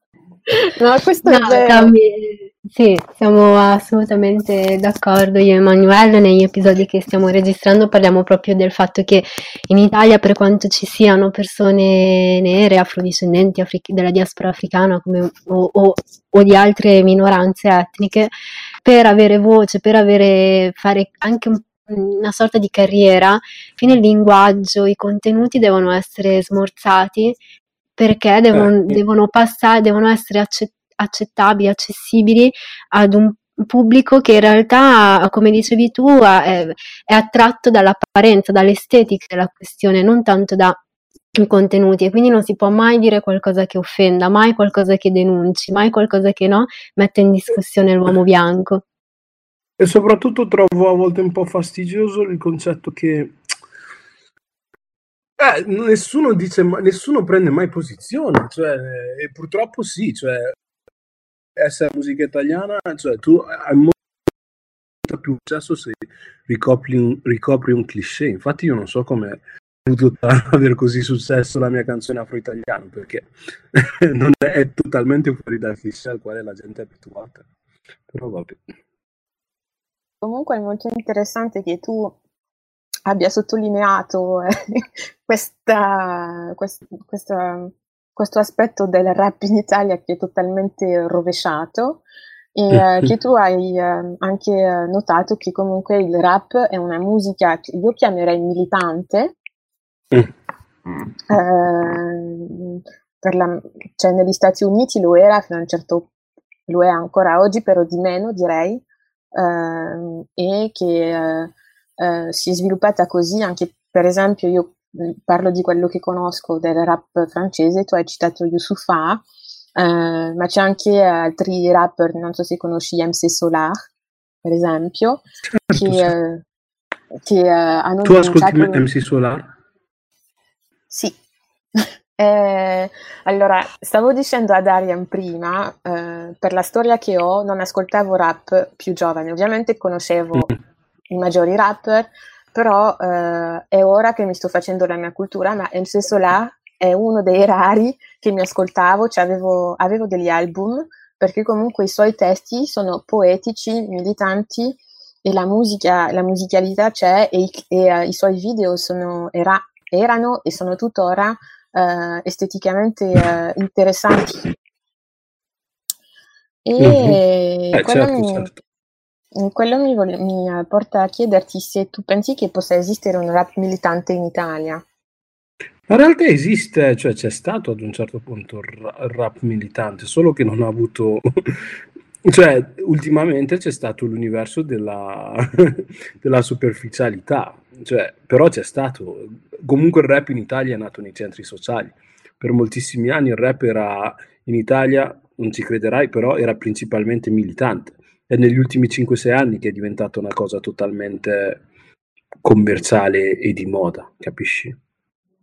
[0.80, 2.52] No, questo no, è Cambi...
[2.66, 6.20] Sì, siamo assolutamente d'accordo io e Emanuele.
[6.20, 9.24] Negli episodi che stiamo registrando parliamo proprio del fatto che
[9.68, 15.70] in Italia, per quanto ci siano persone nere, afrodiscendenti, afric- della diaspora africana come, o,
[15.74, 15.94] o,
[16.30, 18.30] o, di altre minoranze etniche,
[18.82, 23.38] per avere voce, per avere, fare anche un una sorta di carriera,
[23.76, 27.36] fine il linguaggio, i contenuti devono essere smorzati
[27.94, 32.52] perché devono, eh, devono passare, devono essere accett- accettabili, accessibili
[32.90, 33.34] ad un
[33.68, 36.68] pubblico che in realtà, come dicevi tu, è,
[37.04, 40.74] è attratto dall'apparenza, dall'estetica della questione, non tanto dai
[41.48, 45.72] contenuti e quindi non si può mai dire qualcosa che offenda, mai qualcosa che denunci,
[45.72, 48.86] mai qualcosa che no mette in discussione l'uomo bianco.
[49.76, 53.38] E soprattutto trovo a volte un po' fastidioso il concetto che
[55.56, 58.76] eh, nessuno dice, nessuno prende mai posizione, cioè,
[59.20, 60.52] e purtroppo sì, cioè,
[61.54, 63.92] essere musica italiana, cioè, tu hai molto
[65.20, 65.92] più successo se
[66.46, 68.28] ricopri un, ricopri un cliché.
[68.28, 69.42] Infatti io non so come
[69.82, 70.18] potuto
[70.52, 73.28] avere così successo la mia canzone afro-italiano perché
[74.14, 77.46] non è, è totalmente fuori dal cliché al quale la gente è abituata.
[78.06, 78.56] Però vabbè.
[80.20, 82.10] Comunque è molto interessante che tu
[83.04, 84.50] abbia sottolineato eh,
[85.24, 87.70] questa, quest, questa,
[88.12, 92.02] questo aspetto del rap in Italia che è totalmente rovesciato.
[92.56, 94.52] E eh, che tu hai eh, anche
[94.88, 99.38] notato che comunque il rap è una musica che io chiamerei militante.
[100.14, 100.20] Mm.
[101.30, 102.82] Eh,
[103.36, 103.62] la,
[103.96, 106.12] cioè negli Stati Uniti lo era fino a un certo
[106.66, 108.76] lo è ancora oggi, però di meno direi,
[109.32, 111.52] eh, e che
[111.96, 116.00] eh, eh, si è sviluppata così anche, per esempio, io mm, parlo di quello che
[116.00, 119.22] conosco del rap francese, tu hai citato Youssoufa,
[119.74, 123.72] eh, ma c'è anche altri rapper, non so se conosci MC Solar,
[124.40, 127.20] per esempio, certo, che, certo.
[127.24, 129.58] che hanno Tu ascolti MC Solar?
[130.88, 131.14] Sì.
[132.16, 132.92] Eh,
[133.24, 138.76] allora, stavo dicendo ad Arian prima, eh, per la storia che ho, non ascoltavo rap
[138.76, 140.73] più giovane, ovviamente conoscevo mm.
[141.14, 142.10] I maggiori rapper,
[142.52, 146.94] però eh, è ora che mi sto facendo la mia cultura, ma MC Solar è
[146.94, 150.86] uno dei rari che mi ascoltavo, cioè avevo, avevo degli album,
[151.18, 154.76] perché comunque i suoi testi sono poetici, militanti,
[155.26, 159.58] e la musica, la musicalità c'è, e, e uh, i suoi video sono, era,
[159.90, 161.34] erano e sono tuttora
[161.74, 164.54] eh, esteticamente eh, interessanti.
[166.62, 167.74] E mm-hmm.
[167.74, 168.62] eh, quello, certo, mi, certo.
[169.52, 174.14] Quello mi, mi, porta a chiederti se tu pensi che possa esistere un rap militante
[174.14, 174.84] in Italia.
[175.88, 180.44] In realtà esiste, cioè c'è stato ad un certo punto il rap militante, solo che
[180.44, 181.20] non ha avuto
[182.32, 185.36] cioè, ultimamente c'è stato l'universo della,
[186.22, 189.28] della superficialità, cioè, però c'è stato,
[189.66, 191.92] comunque il rap in Italia è nato nei centri sociali,
[192.38, 194.16] per moltissimi anni il rap era
[194.46, 197.94] in Italia, non ci crederai, però era principalmente militante,
[198.26, 201.68] è negli ultimi 5-6 anni che è diventata una cosa totalmente
[202.42, 204.76] commerciale e di moda, capisci?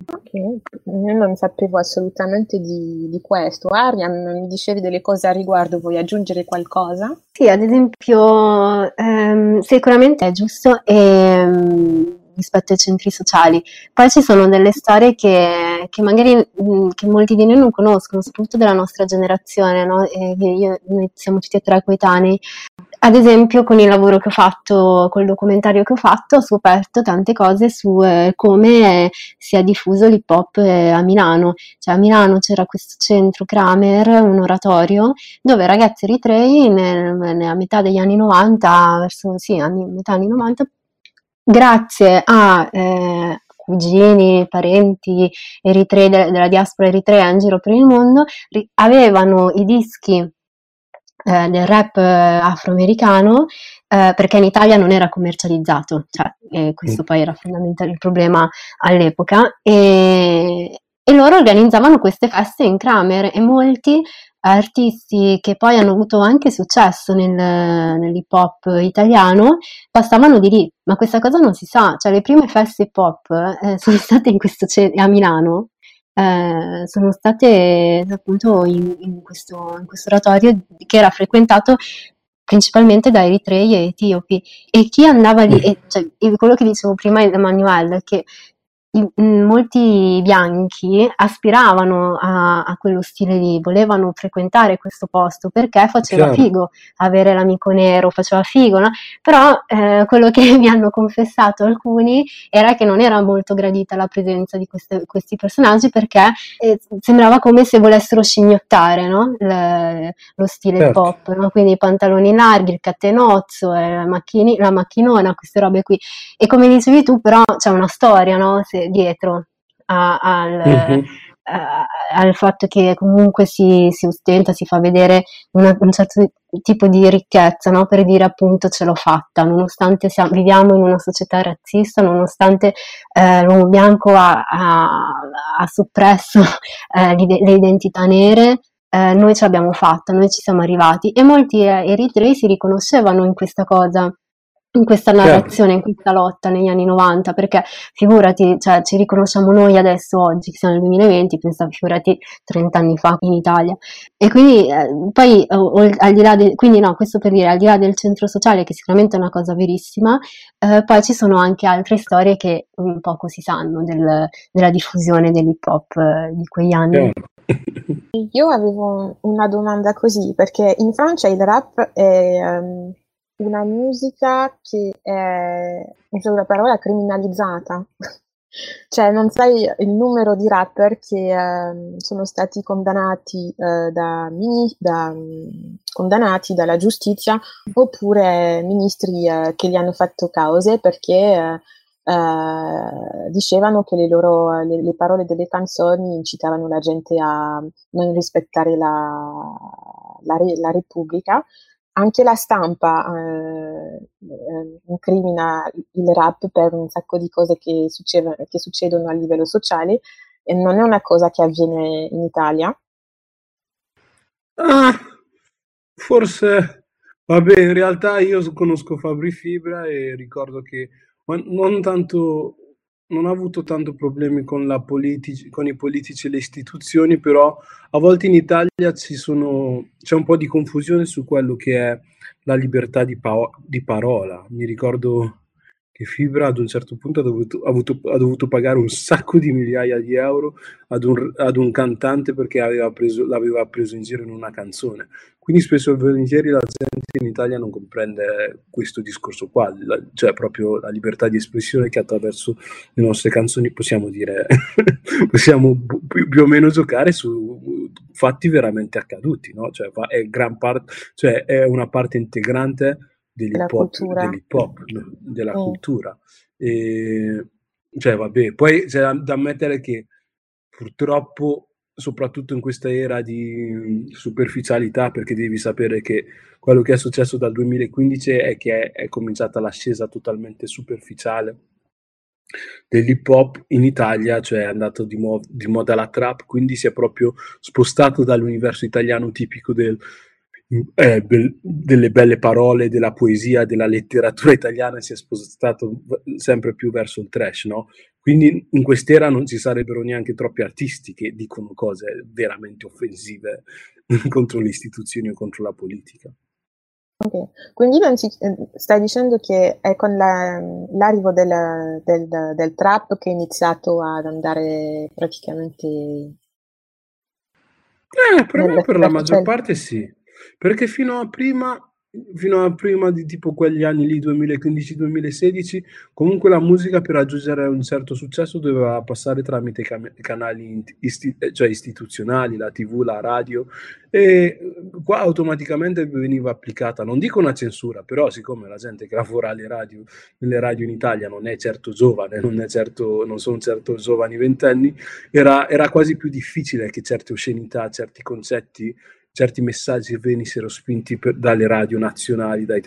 [0.07, 3.69] Ok, io non sapevo assolutamente di, di questo.
[3.69, 7.15] Arian, mi dicevi delle cose a riguardo, vuoi aggiungere qualcosa?
[7.31, 13.63] Sì, ad esempio, ehm, sicuramente è giusto ehm, rispetto ai centri sociali.
[13.93, 18.23] Poi ci sono delle storie che, che magari mh, che molti di noi non conoscono,
[18.23, 20.05] soprattutto della nostra generazione, no?
[20.05, 22.39] io, noi siamo tutti e tre coetanei,
[23.03, 27.01] ad esempio, con il lavoro che ho fatto, col documentario che ho fatto, ho scoperto
[27.01, 31.55] tante cose su eh, come si è diffuso l'hip hop eh, a Milano.
[31.79, 37.81] Cioè, a Milano c'era questo centro Kramer, un oratorio, dove ragazzi eritrei nel, nella metà
[37.81, 40.65] degli anni 90, verso sì, anni, metà anni 90,
[41.51, 48.25] grazie a eh, cugini, parenti eritrei della diaspora eritrea in giro per il mondo,
[48.75, 53.47] avevano i dischi eh, del rap eh, afroamericano
[53.87, 57.05] eh, perché in Italia non era commercializzato, cioè, e questo mm.
[57.05, 63.41] poi era fondamentale il problema all'epoca, e, e loro organizzavano queste feste in Kramer e
[63.41, 64.01] molti
[64.41, 69.59] artisti che poi hanno avuto anche successo nel, nell'hip hop italiano
[69.91, 73.31] passavano di lì, ma questa cosa non si sa, cioè le prime feste hip hop
[73.63, 75.69] eh, sono state questo, a Milano
[76.15, 81.77] eh, sono state appunto in, in, questo, in questo oratorio che era frequentato
[82.45, 84.43] principalmente da eritrei e etiopi.
[84.71, 86.05] E chi andava lì, e, cioè,
[86.37, 88.25] quello che dicevo prima Emanuele, che
[88.93, 96.43] molti bianchi aspiravano a, a, quello stile lì, volevano frequentare questo posto perché faceva Chiaro.
[96.43, 98.91] figo avere l'amico nero, faceva figo, no?
[99.23, 104.09] però eh, quello che mi hanno confessato alcuni era che non era molto gradita la
[104.09, 109.37] presenza di queste, questi personaggi perché eh, sembrava come se volessero scimmiottare no?
[109.39, 111.03] Le, lo stile certo.
[111.03, 111.51] pop, no?
[111.51, 115.99] quindi i pantaloni larghi, il catenozzo, eh, la, macchini, la macchinona, queste robe qui.
[116.37, 118.63] E come dicevi tu, però c'è una storia, no?
[118.65, 119.47] Se, dietro
[119.87, 121.05] a, al, mm-hmm.
[121.45, 126.31] a, al, fatto che comunque si, si ostenta, si fa vedere una, un certo
[126.63, 127.87] tipo di ricchezza, no?
[127.87, 132.75] per dire appunto ce l'ho fatta, nonostante siamo, viviamo in una società razzista, nonostante
[133.13, 134.89] eh, l'uomo bianco ha, ha,
[135.59, 136.41] ha soppresso
[136.97, 141.63] eh, le identità nere, eh, noi ce l'abbiamo fatta, noi ci siamo arrivati e molti
[141.63, 144.13] eh, eritrei si riconoscevano in questa cosa
[144.73, 145.29] in questa Certo.
[145.29, 150.53] narrazione, in questa lotta negli anni 90, perché figurati, cioè, ci riconosciamo noi adesso oggi,
[150.53, 153.77] che siamo nel 2020, pensa figurati 30 anni fa in Italia.
[154.17, 157.49] E quindi eh, poi o- o- al di là del, quindi no, questo per dire,
[157.49, 160.19] al di là del centro sociale, che sicuramente è una cosa verissima,
[160.59, 165.33] eh, poi ci sono anche altre storie che un poco si sanno del- della diffusione
[165.33, 167.13] dell'hip hop eh, di quegli anni.
[167.13, 167.29] Chiaro.
[168.33, 172.93] Io avevo una domanda così, perché in Francia il rap è ehm,
[173.41, 177.85] una musica che è, in sola parola, criminalizzata.
[178.89, 184.75] Cioè, non sai il numero di rapper che ehm, sono stati condannati, eh, da mini-
[184.77, 187.41] da, mm, condannati dalla giustizia
[187.75, 191.61] oppure ministri eh, che gli hanno fatto cause perché eh,
[192.13, 198.13] eh, dicevano che le loro le, le parole delle canzoni incitavano la gente a non
[198.13, 199.55] rispettare la,
[200.23, 201.45] la, la Repubblica.
[201.93, 208.37] Anche la stampa eh, eh, incrimina il rap per un sacco di cose che, succedono,
[208.49, 210.01] che succedono a livello sociale
[210.43, 212.77] e non è una cosa che avviene in Italia.
[214.55, 214.93] Ah,
[215.95, 216.87] forse,
[217.25, 220.91] vabbè, in realtà io conosco Fabri Fibra e ricordo che
[221.25, 222.57] non tanto,
[223.11, 227.57] non ha avuto tanto problemi con la politici- con i politici e le istituzioni, però
[227.91, 232.01] a volte in Italia sono, c'è un po' di confusione su quello che è
[232.45, 234.45] la libertà di, pa- di parola.
[234.51, 235.39] Mi ricordo
[235.93, 239.39] che Fibra ad un certo punto ha dovuto, ha avuto- ha dovuto pagare un sacco
[239.39, 240.55] di migliaia di euro
[240.89, 245.09] ad un, ad un cantante perché aveva preso- l'aveva preso in giro in una canzone.
[245.39, 250.33] Quindi spesso e volentieri la gente in Italia non comprende questo discorso qua, la- cioè
[250.33, 252.57] proprio la libertà di espressione che attraverso
[252.95, 254.47] le nostre canzoni possiamo dire,
[255.31, 259.71] possiamo bu- più, o meno giocare su fatti veramente accaduti, no?
[259.71, 262.99] Cioè, è, gran parte, cioè è una parte integrante
[263.33, 264.79] Della dell'hip hop,
[265.19, 265.63] della Mm.
[265.63, 266.19] cultura.
[266.57, 267.47] E,
[267.99, 270.07] cioè, vabbè, poi c'è da, da ammettere che
[270.69, 276.25] purtroppo, soprattutto in questa era di superficialità, perché devi sapere che
[276.59, 281.57] quello che è successo dal 2015 è che è, è cominciata l'ascesa totalmente superficiale
[282.89, 286.87] dell'hip hop in Italia, cioè è andato di, mo- di moda la trap, quindi si
[286.87, 289.99] è proprio spostato dall'universo italiano tipico del,
[290.95, 296.75] eh, bel- delle belle parole, della poesia, della letteratura italiana, si è spostato v- sempre
[296.75, 297.89] più verso il trash, no?
[298.21, 303.65] Quindi in quest'era non ci sarebbero neanche troppi artisti che dicono cose veramente offensive
[304.29, 306.31] contro le istituzioni o contro la politica.
[307.23, 310.59] Ok, quindi ci- eh, stai dicendo che è con la-
[310.93, 316.35] l'arrivo del, del- del trap che è iniziato ad andare praticamente
[318.13, 320.11] Eh, per me per la maggior parte sì,
[320.59, 321.79] perché fino a prima,
[322.35, 327.83] fino a prima di tipo quegli anni lì 2015-2016, comunque la musica per raggiungere un
[327.83, 333.67] certo successo doveva passare tramite cam- canali isti- cioè istituzionali, la TV, la radio,
[334.11, 334.59] e
[335.05, 339.69] qua automaticamente veniva applicata, non dico una censura, però siccome la gente che lavora alle
[339.69, 340.03] radio,
[340.39, 344.37] nelle radio in Italia non è certo giovane, non, è certo, non sono certo giovani
[344.37, 344.93] ventenni,
[345.31, 348.93] era, era quasi più difficile che certe oscenità, certi concetti,
[349.33, 352.81] certi messaggi venissero spinti per- dalle radio nazionali, dai,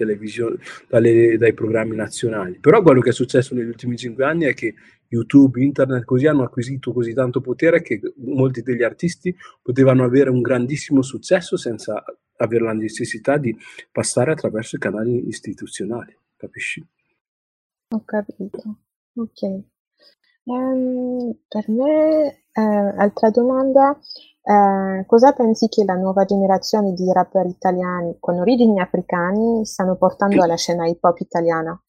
[0.87, 2.59] dalle- dai programmi nazionali.
[2.59, 4.75] Però quello che è successo negli ultimi cinque anni è che
[5.07, 10.41] YouTube, internet così hanno acquisito così tanto potere che molti degli artisti potevano avere un
[10.41, 12.03] grandissimo successo senza
[12.37, 13.55] avere la necessità di
[13.91, 16.83] passare attraverso i canali istituzionali, capisci?
[17.89, 18.77] Ho capito.
[19.15, 19.43] Ok.
[20.45, 23.97] Ehm, per me, eh, altra domanda,
[24.45, 30.43] eh, cosa pensi che la nuova generazione di rapper italiani con origini africani stanno portando
[30.43, 31.81] alla scena hip hop italiana?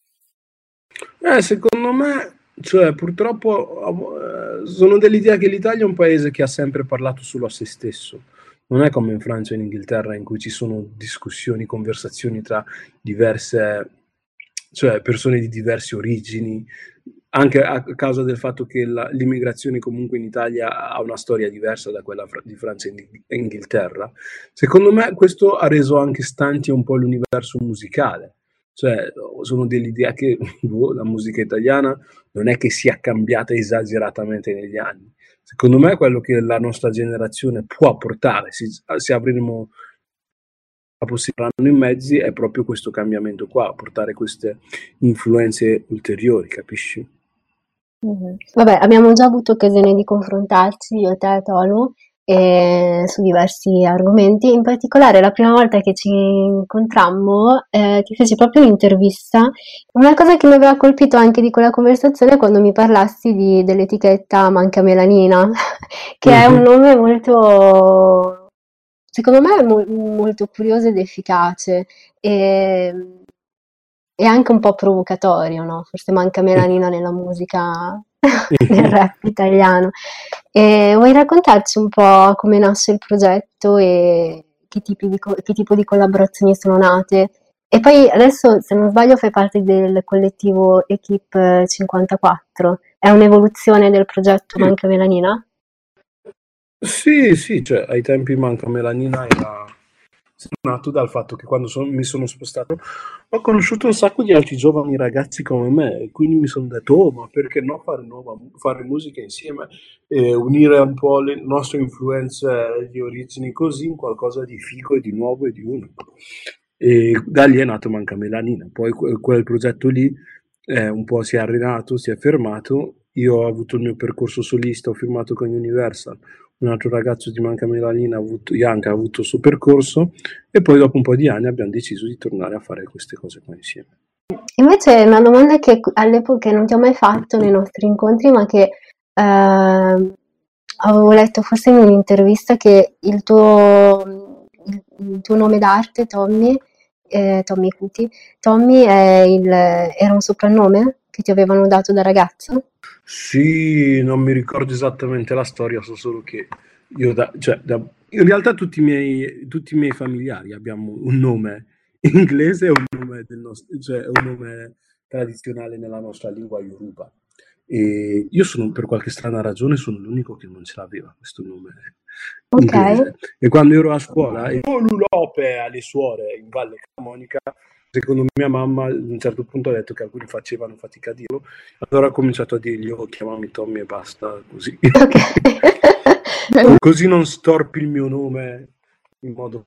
[1.19, 6.47] Eh, secondo me, cioè, purtroppo eh, sono dell'idea che l'Italia è un paese che ha
[6.47, 8.23] sempre parlato solo a se stesso.
[8.67, 12.64] Non è come in Francia e in Inghilterra in cui ci sono discussioni, conversazioni tra
[13.01, 13.90] diverse,
[14.73, 16.64] cioè persone di diverse origini,
[17.37, 21.90] anche a causa del fatto che la- l'immigrazione comunque in Italia ha una storia diversa
[21.90, 24.11] da quella fra- di Francia e Ing- Inghilterra.
[24.53, 28.37] Secondo me questo ha reso anche stanti un po' l'universo musicale.
[28.73, 31.97] Cioè, sono dell'idea che boh, la musica italiana
[32.33, 35.12] non è che sia cambiata esageratamente negli anni.
[35.42, 38.66] Secondo me quello che la nostra generazione può portare, se,
[38.97, 39.70] se avremo
[40.99, 44.59] la possibilità in mezzi, è proprio questo cambiamento qua, portare queste
[44.99, 47.14] influenze ulteriori, capisci?
[48.05, 48.36] Mhm.
[48.55, 51.90] Vabbè, abbiamo già avuto occasione di confrontarci, io, te, Tolu,
[52.24, 54.52] eh, su diversi argomenti.
[54.52, 59.50] In particolare, la prima volta che ci incontrammo, eh, ti feci proprio un'intervista.
[59.92, 63.64] Una cosa che mi aveva colpito anche di quella conversazione è quando mi parlassi di,
[63.64, 65.50] dell'etichetta Manca Melanina,
[66.18, 66.62] che è un mhm.
[66.62, 68.48] nome molto,
[69.11, 71.86] secondo me, mo- molto curioso ed efficace.
[72.20, 73.22] E,
[74.15, 75.85] e anche un po' provocatorio, no?
[75.89, 78.01] Forse manca melanina nella musica
[78.69, 79.91] nel rap italiano.
[80.51, 85.85] E vuoi raccontarci un po' come nasce il progetto e che, di, che tipo di
[85.85, 87.31] collaborazioni sono nate?
[87.69, 92.81] E poi adesso, se non sbaglio, fai parte del collettivo Equip 54.
[92.99, 95.45] È un'evoluzione del progetto Manca Melanina?
[96.79, 99.65] Sì, sì, cioè ai tempi Manca Melanina era
[100.62, 102.78] nato dal fatto che quando son, mi sono spostato
[103.28, 106.95] ho conosciuto un sacco di altri giovani ragazzi come me e quindi mi sono detto
[106.95, 109.68] oh ma perché no fare, nuova, fare musica insieme
[110.07, 115.01] e unire un po' le nostre influenze di origini così in qualcosa di figo e
[115.01, 116.14] di nuovo e di unico.
[116.76, 118.68] E da lì è nato Manca Melanina.
[118.70, 120.12] Poi quel progetto lì
[120.66, 123.07] eh, un po' si è arenato, si è fermato.
[123.12, 126.18] Io ho avuto il mio percorso solista, ho firmato con Universal
[126.59, 130.12] un altro ragazzo di Manca Melanina, Ianca, ha avuto il suo percorso
[130.50, 133.42] e poi dopo un po' di anni abbiamo deciso di tornare a fare queste cose
[133.44, 133.88] qua insieme.
[134.57, 138.62] Invece una domanda che all'epoca non ti ho mai fatto nei nostri incontri, ma che
[138.62, 140.12] eh,
[140.76, 144.46] avevo letto forse in un'intervista che il tuo,
[144.98, 146.57] il tuo nome d'arte, Tommy,
[147.07, 148.82] eh, Tommy Cuti, Tommy
[149.34, 152.71] il, era un soprannome che ti avevano dato da ragazzo?
[153.05, 156.49] Sì, non mi ricordo esattamente la storia, so solo che
[156.97, 161.19] io da, cioè, da, in realtà tutti i, miei, tutti i miei familiari abbiamo un
[161.19, 161.67] nome
[162.03, 164.75] inglese e un nome, del nostro, cioè un nome
[165.07, 167.09] tradizionale nella nostra lingua Yoruba.
[167.65, 171.71] E io sono, per qualche strana ragione, sono l'unico che non ce l'aveva questo nome
[172.59, 173.01] inglese.
[173.01, 173.12] Okay.
[173.39, 177.39] E quando ero a scuola, e Lope alle suore in Valle Camonica,
[177.95, 181.45] secondo mia mamma a un certo punto ha detto che alcuni facevano fatica a dirlo,
[181.78, 184.76] allora ho cominciato a dirgli oh, chiamami Tommy e basta, così.
[184.82, 186.74] Okay.
[186.78, 188.68] così non storpi il mio nome
[189.20, 189.64] in modo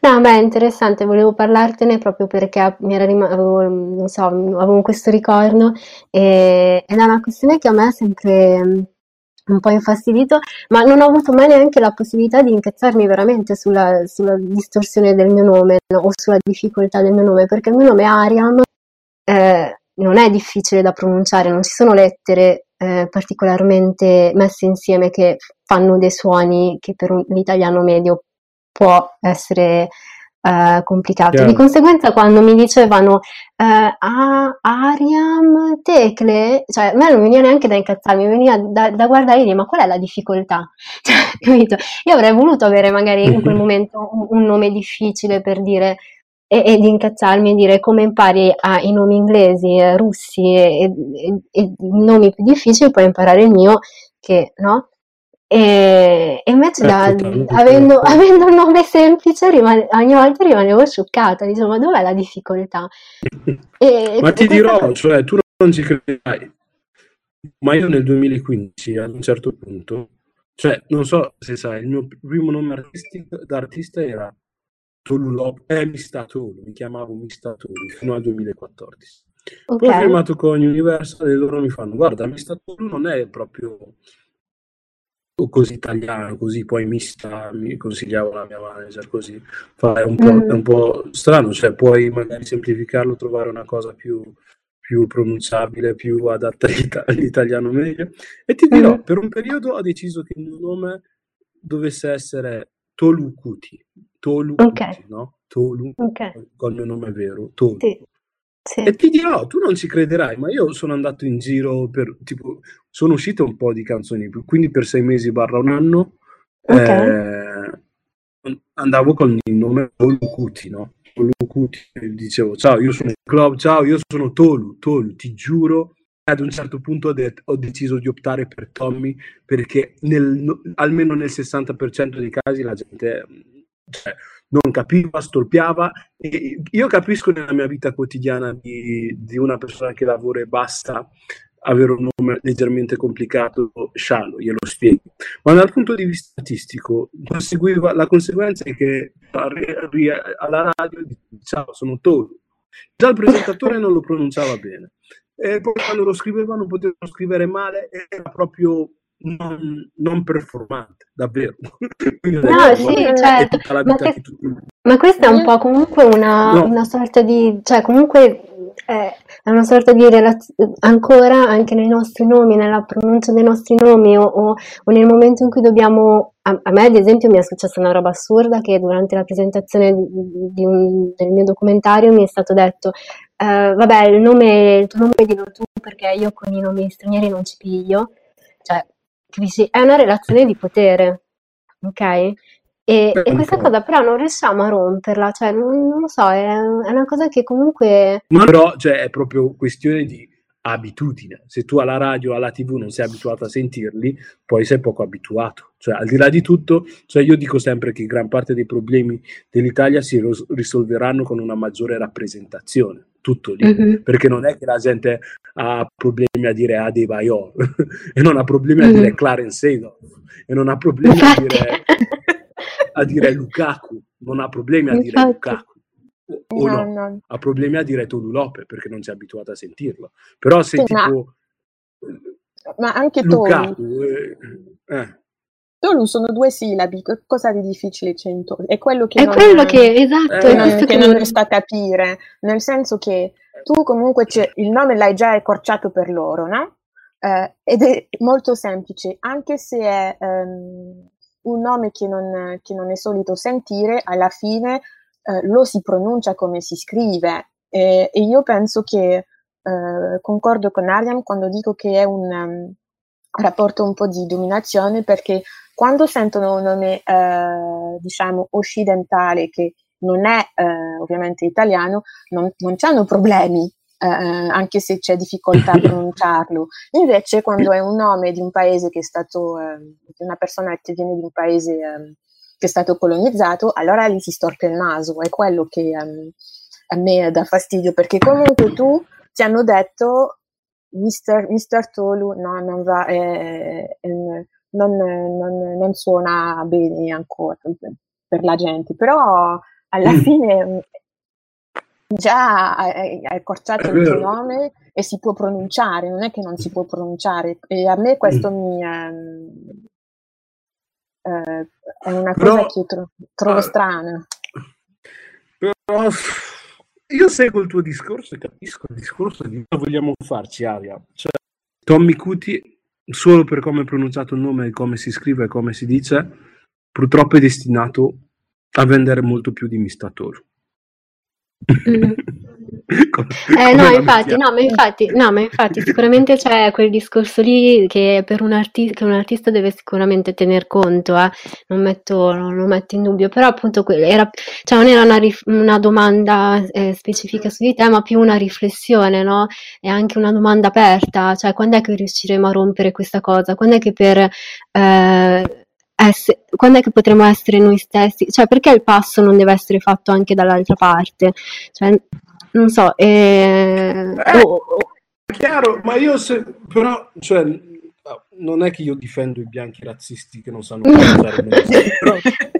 [0.00, 5.10] No, beh, interessante, volevo parlartene proprio perché mi era rim- avevo, non so, avevo questo
[5.10, 5.72] ricordo
[6.10, 8.92] e, ed è una questione che a me ha sempre
[9.46, 10.38] un po' infastidito,
[10.68, 15.32] ma non ho avuto mai neanche la possibilità di incazzarmi veramente sulla, sulla distorsione del
[15.32, 16.00] mio nome no?
[16.00, 18.60] o sulla difficoltà del mio nome, perché il mio nome Ariam
[19.24, 25.36] eh, non è difficile da pronunciare, non ci sono lettere eh, particolarmente messe insieme che
[25.64, 28.22] fanno dei suoni che per un, l'italiano medio
[28.72, 29.88] può essere
[30.42, 31.30] uh, complicato.
[31.30, 31.46] Chiaro.
[31.46, 33.20] Di conseguenza, quando mi dicevano uh,
[33.56, 39.06] ah, Ariam Tecle, cioè a me non veniva neanche da incazzarmi, mi veniva da, da
[39.06, 40.70] guardare e dire ma qual è la difficoltà?
[41.42, 45.96] Cioè, Io avrei voluto avere magari in quel momento un, un nome difficile per dire
[46.46, 50.82] e, e, di incazzarmi e dire come impari a, i nomi inglesi, eh, russi e,
[50.82, 53.78] e, e, nomi più difficili puoi imparare il mio
[54.20, 54.91] che no?
[55.52, 61.68] E, e invece da, avendo, avendo, un nome semplice rimane, ogni volta rimanevo scioccata, dicevo
[61.68, 62.88] ma dov'è la difficoltà?
[63.76, 64.94] E, ma ti dirò, questa...
[64.94, 66.50] cioè tu non ci crederai,
[67.58, 70.08] ma io nel 2015 ad un certo punto,
[70.54, 74.34] cioè non so se sai, il mio primo nome artistico, d'artista era
[75.02, 79.22] Tolu Lopez, eh, Mistatolu, mi chiamavo Mistatolu fino al 2014.
[79.66, 79.88] Okay.
[79.88, 83.96] Poi ho firmato con Universal e loro mi fanno, guarda, Mistatolu non è proprio
[85.34, 90.40] così italiano, così poi mista, mi consigliavo la mia manager così, è, un po', mm.
[90.42, 94.22] è un po' strano, cioè puoi magari semplificarlo, trovare una cosa più,
[94.78, 96.68] più pronunciabile, più adatta
[97.06, 98.10] all'italiano meglio.
[98.44, 99.00] E ti dirò, mm.
[99.00, 101.02] per un periodo ho deciso che il mio nome
[101.58, 103.84] dovesse essere Tolucuti,
[104.18, 105.04] Tolucuti, okay.
[105.08, 105.38] no?
[105.52, 106.32] Tolu, okay.
[106.56, 107.76] con il mio nome vero, Tolu.
[107.78, 108.00] Sì.
[108.62, 108.84] Sì.
[108.84, 112.60] E ti dirò, tu non ci crederai, ma io sono andato in giro per, tipo,
[112.90, 116.16] sono uscite un po' di canzoni, quindi per sei mesi barra un anno
[116.60, 117.08] okay.
[117.08, 120.94] eh, andavo con il nome Tolu Cuti, no?
[121.12, 121.80] Tolu Cuti,
[122.14, 125.96] dicevo ciao, io sono il club, ciao, io sono Tolu, Tolu, ti giuro.
[126.24, 131.14] Ad un certo punto ho, det- ho deciso di optare per Tommy perché nel, almeno
[131.14, 133.26] nel 60% dei casi la gente
[133.90, 134.14] cioè,
[134.52, 135.90] non capiva, stolpiava.
[136.16, 141.08] E io capisco nella mia vita quotidiana di, di una persona che lavora e basta
[141.64, 145.02] avere un nome leggermente complicato, sciallo, glielo spiego.
[145.44, 147.10] Ma dal punto di vista artistico,
[147.94, 151.06] la conseguenza è che alla radio
[151.42, 152.36] ciao, sono Toro.
[152.96, 154.92] Già il presentatore non lo pronunciava bene.
[155.34, 158.90] E poi quando lo scrivevano potevano scrivere male, era proprio
[159.22, 161.54] non, non performante, davvero.
[162.22, 163.58] no, sì, certo.
[163.84, 164.22] Ma, que-
[164.82, 166.64] ma, questa è un po' comunque una, no.
[166.64, 168.42] una sorta di, cioè comunque
[168.84, 169.14] è
[169.44, 174.22] una sorta di relazione, ancora anche nei nostri nomi, nella pronuncia dei nostri nomi o,
[174.22, 174.54] o,
[174.84, 177.92] o nel momento in cui dobbiamo, a, a, me ad esempio mi è successa una
[177.92, 182.92] roba assurda che durante la presentazione di un, del mio documentario mi è stato detto
[183.42, 187.28] Uh, vabbè, il, nome, il tuo nome dillo tu perché io con i nomi stranieri
[187.28, 188.12] non ci piglio.
[188.62, 188.86] Cioè,
[189.32, 189.66] capisci?
[189.70, 191.22] È una relazione di potere,
[191.80, 192.00] ok?
[192.84, 196.44] E, e, questa cosa però non riusciamo a romperla, cioè non, non lo so, è,
[196.44, 198.24] è, una cosa che comunque...
[198.28, 200.28] Ma però cioè, è proprio questione di
[200.62, 201.42] abitudine.
[201.46, 205.72] Se tu alla radio alla tv non sei abituato a sentirli, poi sei poco abituato.
[205.78, 209.20] Cioè, al di là di tutto, cioè io dico sempre che gran parte dei problemi
[209.50, 213.06] dell'Italia si risolveranno con una maggiore rappresentazione.
[213.22, 214.02] Tutto lì, mm-hmm.
[214.02, 215.20] perché non è che la gente
[215.54, 217.52] ha problemi a dire Adebayor
[218.12, 219.96] e non ha problemi a dire Clarence Seedorf
[220.44, 221.84] e non ha problemi a dire,
[222.92, 225.72] a dire Lukaku, non ha problemi a dire Lukaku
[226.48, 227.20] o no, no, no.
[227.26, 230.12] ha problemi a dire Tolu Lopez perché non si è abituato a sentirlo.
[230.38, 231.34] Però se sì, tipo...
[232.00, 234.02] Ma, ma anche Lukaku.
[234.02, 234.36] Eh,
[234.86, 235.20] eh.
[235.82, 238.66] Tolu sono due sillabi, cosa di difficile c'è in Tolu?
[238.68, 242.18] È quello che, è non, quello che, esatto, eh, non, che non riesco a capire,
[242.42, 243.32] nel senso che
[243.64, 244.24] tu comunque
[244.54, 246.76] il nome l'hai già accorciato per loro, no?
[247.18, 251.04] Eh, ed è molto semplice, anche se è um,
[251.42, 254.82] un nome che non, che non, è solito sentire, alla fine
[255.22, 260.88] eh, lo si pronuncia come si scrive e, e io penso che eh, concordo con
[260.88, 262.72] Ariam quando dico che è un um,
[263.32, 265.42] rapporto un po' di dominazione perché
[265.82, 269.74] quando sentono un nome eh, diciamo occidentale che
[270.04, 273.68] non è eh, ovviamente italiano non, non hanno problemi
[273.98, 276.68] eh, anche se c'è difficoltà a pronunciarlo.
[276.92, 280.78] Invece, quando è un nome di un paese che è stato, eh, di una persona
[280.80, 282.14] che viene di un paese eh,
[282.58, 286.30] che è stato colonizzato, allora lì si storce il naso, è quello che um,
[286.88, 290.38] a me dà fastidio, perché comunque tu ti hanno detto
[290.90, 297.58] Mister, Mister Tolu no, non, va, eh, eh, non, non, non, suona bene ancora
[298.28, 300.18] per la gente, però alla mm.
[300.18, 300.88] fine
[302.06, 306.70] già hai accorciato il tuo nome e si può pronunciare, non è che non si
[306.70, 308.54] può pronunciare e a me questo mm.
[308.54, 309.86] mi, ehm,
[311.22, 311.68] eh,
[311.98, 314.26] è una cosa però, che tro- trovo uh, strana.
[315.58, 316.08] Però
[317.06, 321.00] io seguo il tuo discorso e capisco il discorso di cosa vogliamo farci, Aria.
[321.12, 321.30] Cioè,
[321.84, 322.71] Tommy Cuti,
[323.04, 326.30] solo per come è pronunciato il nome, come si scrive e come si dice,
[326.90, 328.18] purtroppo è destinato
[328.72, 330.44] a vendere molto più di Mistator.
[331.88, 332.12] Mm.
[333.58, 338.22] eh, no, infatti, no, ma infatti, no, ma infatti sicuramente c'è quel discorso lì che
[338.26, 341.30] per un, arti- che un artista deve sicuramente tener conto, eh.
[341.68, 344.28] non, metto, non lo metto in dubbio, però appunto era,
[344.64, 348.36] cioè non era una, rif- una domanda eh, specifica su di te, ma più una
[348.36, 349.46] riflessione, no?
[349.80, 353.54] E anche una domanda aperta, cioè quando è che riusciremo a rompere questa cosa?
[353.54, 354.28] Quando è che per...
[354.70, 355.62] Eh,
[355.94, 358.26] essere, quando è che potremo essere noi stessi?
[358.30, 361.32] Cioè, perché il passo non deve essere fatto anche dall'altra parte?
[361.72, 362.00] Cioè,
[362.52, 364.90] non so, eh, eh, oh, oh.
[365.26, 367.44] chiaro, ma io se, però, cioè,
[368.38, 371.42] non è che io difendo i bianchi razzisti che non sanno usare
[372.00, 372.16] però,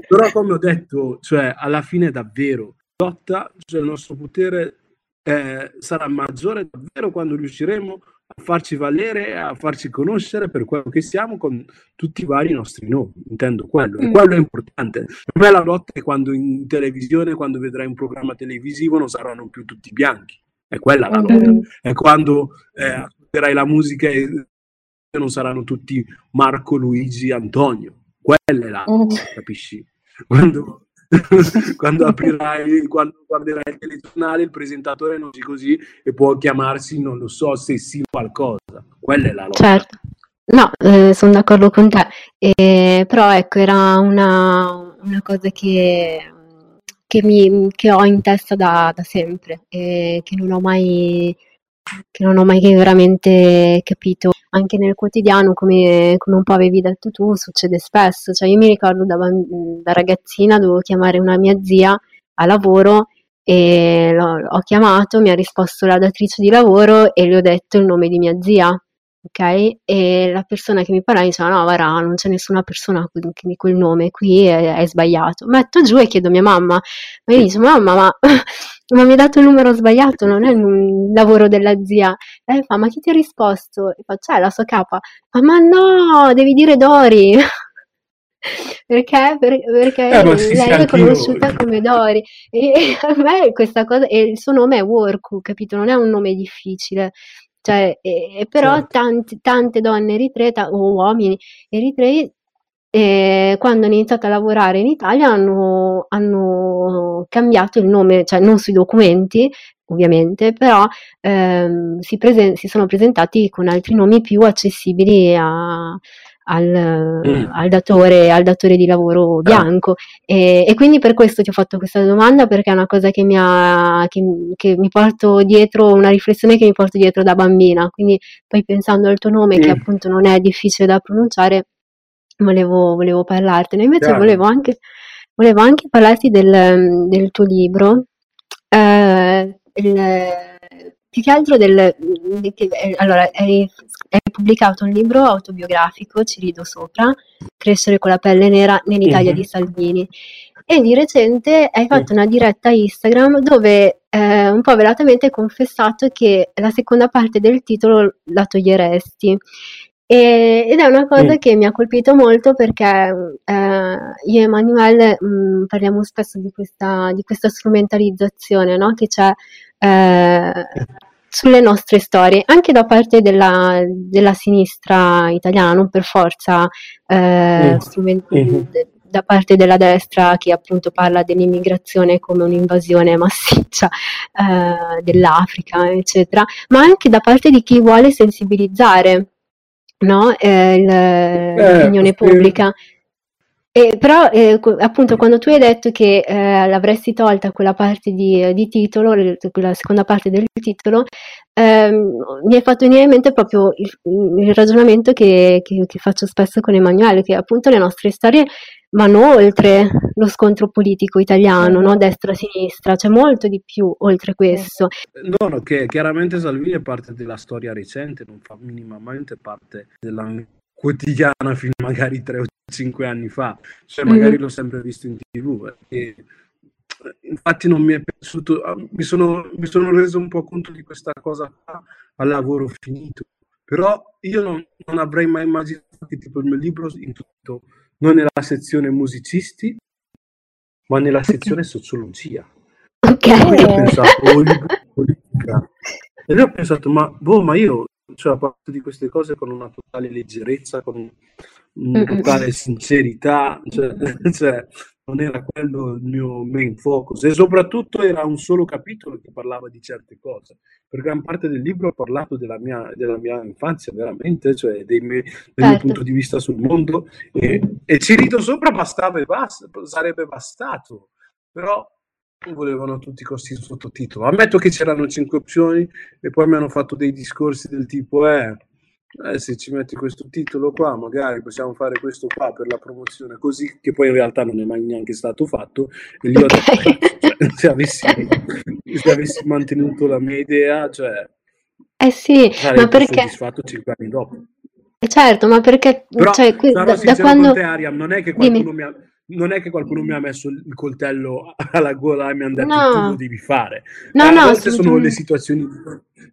[0.07, 4.77] però come ho detto, cioè, alla fine davvero, lotta, cioè, il nostro potere
[5.23, 8.01] eh, sarà maggiore davvero quando riusciremo
[8.35, 11.65] a farci valere, a farci conoscere per quello che siamo con
[11.95, 14.13] tutti i vari nostri nomi, intendo quello, e mm.
[14.13, 15.05] quello è importante.
[15.05, 19.49] Per me la lotta è quando in televisione, quando vedrai un programma televisivo non saranno
[19.49, 21.59] più tutti bianchi, è quella la lotta, mm.
[21.83, 24.47] è quando eh, ascolterai la musica e
[25.19, 29.35] non saranno tutti Marco, Luigi, Antonio, quella è la lotta, mm.
[29.35, 29.87] capisci?
[30.27, 30.89] Quando,
[31.77, 37.19] quando aprirai, quando guarderai il telegiornale, il presentatore non dice così e può chiamarsi, non
[37.19, 38.85] lo so, se sì qualcosa.
[38.99, 39.63] Quella è la lotta.
[39.63, 39.99] Certo.
[40.45, 42.07] No, eh, sono d'accordo con te,
[42.39, 46.21] eh, però ecco, era una, una cosa che,
[47.07, 51.35] che, mi, che, ho in testa da, da sempre e che ho mai
[52.11, 54.32] che non ho mai veramente capito.
[54.55, 58.33] Anche nel quotidiano, come, come un po' avevi detto tu, succede spesso.
[58.33, 61.99] Cioè, io mi ricordo da, da ragazzina dovevo chiamare una mia zia
[62.35, 63.07] a lavoro
[63.43, 67.79] e l'ho, ho chiamato, mi ha risposto la datrice di lavoro e le ho detto
[67.79, 68.71] il nome di mia zia.
[69.23, 69.77] Ok?
[69.85, 73.77] E la persona che mi parla diceva no, guarda, non c'è nessuna persona di quel
[73.77, 75.47] nome, qui è, è, sbagliato.
[75.47, 76.81] Metto giù e chiedo a mia mamma,
[77.25, 78.19] ma io dico, mamma, ma,
[78.95, 82.17] ma mi hai dato il numero sbagliato, non è il lavoro della zia.
[82.45, 83.91] E lei fa, ma chi ti ha risposto?
[83.91, 84.99] E faccio, è la sua capa.
[85.33, 87.37] Ma, ma no, devi dire Dori.
[88.87, 91.57] perché, per, perché eh, lei è conosciuta io.
[91.57, 95.77] come Dori e, e a me questa cosa e il suo nome è Worku capito
[95.77, 97.13] non è un nome difficile
[97.63, 98.89] cioè, e, però certo.
[98.91, 101.39] tanti, tante donne eritree o uomini
[101.69, 102.31] eritrei
[102.91, 108.59] eh, quando hanno iniziato a lavorare in Italia hanno, hanno, cambiato il nome, cioè non
[108.59, 109.51] sui documenti
[109.87, 110.87] ovviamente, però
[111.21, 115.99] ehm, si, presen- si, sono presentati con altri nomi più accessibili a,
[116.53, 117.51] al, mm.
[117.53, 119.43] al, datore, al, datore, di lavoro ah.
[119.43, 119.95] bianco.
[120.25, 123.25] E, e, quindi per questo ti ho fatto questa domanda, perché è una cosa che
[123.25, 124.23] mi, ha, che,
[124.55, 127.89] che mi porto dietro, una riflessione che mi porto dietro da bambina.
[127.89, 129.61] Quindi poi pensando al tuo nome, mm.
[129.61, 131.69] che appunto non è difficile da pronunciare,
[132.39, 133.85] volevo, volevo parlartene.
[133.85, 134.19] Invece Chiaro.
[134.19, 134.79] volevo anche,
[135.35, 138.05] volevo anche parlarti del, del tuo libro.
[138.69, 140.01] Eh, il,
[141.13, 141.95] più che altro del,
[142.55, 143.69] che, allora, hai,
[144.13, 147.13] hai, pubblicato un libro autobiografico, ci rido sopra,
[147.57, 149.41] Crescere con la pelle nera nell'Italia mm-hmm.
[149.41, 150.09] di Salvini.
[150.65, 156.09] E di recente hai fatto una diretta Instagram dove eh, un po' velatamente hai confessato
[156.13, 159.37] che la seconda parte del titolo la toglieresti.
[160.07, 161.37] E, ed è una cosa mm.
[161.37, 163.97] che mi ha colpito molto perché eh,
[164.27, 168.93] io e Emanuele mh, parliamo spesso di questa, di questa strumentalizzazione no?
[168.93, 169.33] che c'è
[169.79, 170.67] eh,
[171.35, 176.69] sulle nostre storie, anche da parte della, della sinistra italiana, non per forza
[177.07, 178.19] eh, mm.
[178.35, 178.61] mm-hmm.
[179.09, 186.81] da parte della destra che appunto parla dell'immigrazione come un'invasione massiccia eh, dell'Africa, eccetera, ma
[186.81, 189.29] anche da parte di chi vuole sensibilizzare
[190.01, 190.37] no?
[190.37, 192.75] eh, il, eh, l'opinione pubblica.
[193.75, 198.53] Eh, però eh, appunto quando tu hai detto che eh, l'avresti tolta quella parte di,
[198.53, 199.15] di titolo,
[199.51, 201.05] quella seconda parte del titolo,
[201.55, 203.91] ehm, mi hai fatto venire in mente proprio il,
[204.45, 208.45] il ragionamento che, che, che, faccio spesso con Emanuele, che appunto le nostre storie
[208.91, 211.97] vanno oltre lo scontro politico italiano, no?
[211.97, 214.89] destra-sinistra, c'è molto di più oltre questo.
[215.23, 220.25] No, no, che chiaramente Salvini è parte della storia recente, non fa minimamente parte della
[220.83, 223.57] quotidiana fino magari tre o cinque anni fa,
[223.87, 224.41] cioè magari mm.
[224.41, 225.77] l'ho sempre visto in tv.
[225.87, 226.17] E,
[227.21, 230.83] infatti non mi è piaciuto, ah, mi sono, mi sono reso un po' conto di
[230.83, 231.81] questa cosa qua
[232.17, 233.23] al lavoro finito,
[233.65, 237.63] però io non, non avrei mai immaginato che tipo il mio libro in tutto
[237.99, 239.77] non nella sezione musicisti,
[240.89, 242.45] ma nella sezione sociologia.
[243.07, 243.27] Ok.
[243.27, 244.43] E ho pensato, oh,
[244.95, 245.71] politica.
[246.27, 247.85] E ho pensato, ma, boh, ma io
[248.15, 251.11] cioè, parlo di queste cose con una totale leggerezza, con
[251.75, 253.95] una totale sincerità, cioè,
[254.33, 254.67] cioè,
[255.05, 259.69] non era quello il mio main focus e soprattutto era un solo capitolo che parlava
[259.69, 260.59] di certe cose.
[260.89, 265.01] Per gran parte del libro ho parlato della mia, della mia infanzia, veramente, cioè dei
[265.01, 265.67] miei, del certo.
[265.67, 270.27] mio punto di vista sul mondo e, e ci rido sopra bastava e basta, sarebbe
[270.27, 271.11] bastato.
[271.51, 271.87] Però
[272.53, 274.27] volevano tutti questi sottotitoli.
[274.27, 275.89] Ammetto che c'erano cinque opzioni
[276.21, 278.57] e poi mi hanno fatto dei discorsi del tipo eh,
[279.25, 283.37] eh, se ci metti questo titolo qua magari possiamo fare questo qua per la promozione
[283.39, 286.73] così che poi in realtà non è mai neanche stato fatto e lì ho detto
[287.21, 288.07] cioè, se, avessi,
[288.95, 291.29] se avessi mantenuto la mia idea cioè
[291.95, 294.45] eh sì ma perché soddisfatto cinque anni dopo
[294.99, 298.33] eh, certo ma perché Però, cioè, qui, da, da quando te, Ariam, non è che
[298.33, 298.73] qualcuno Dimmi.
[298.73, 298.95] mi ha
[299.35, 302.67] non è che qualcuno mi ha messo il coltello alla gola e mi ha detto
[302.67, 302.93] no.
[302.93, 303.83] tu lo devi fare.
[304.13, 305.69] No, eh, no, volte sono le situazioni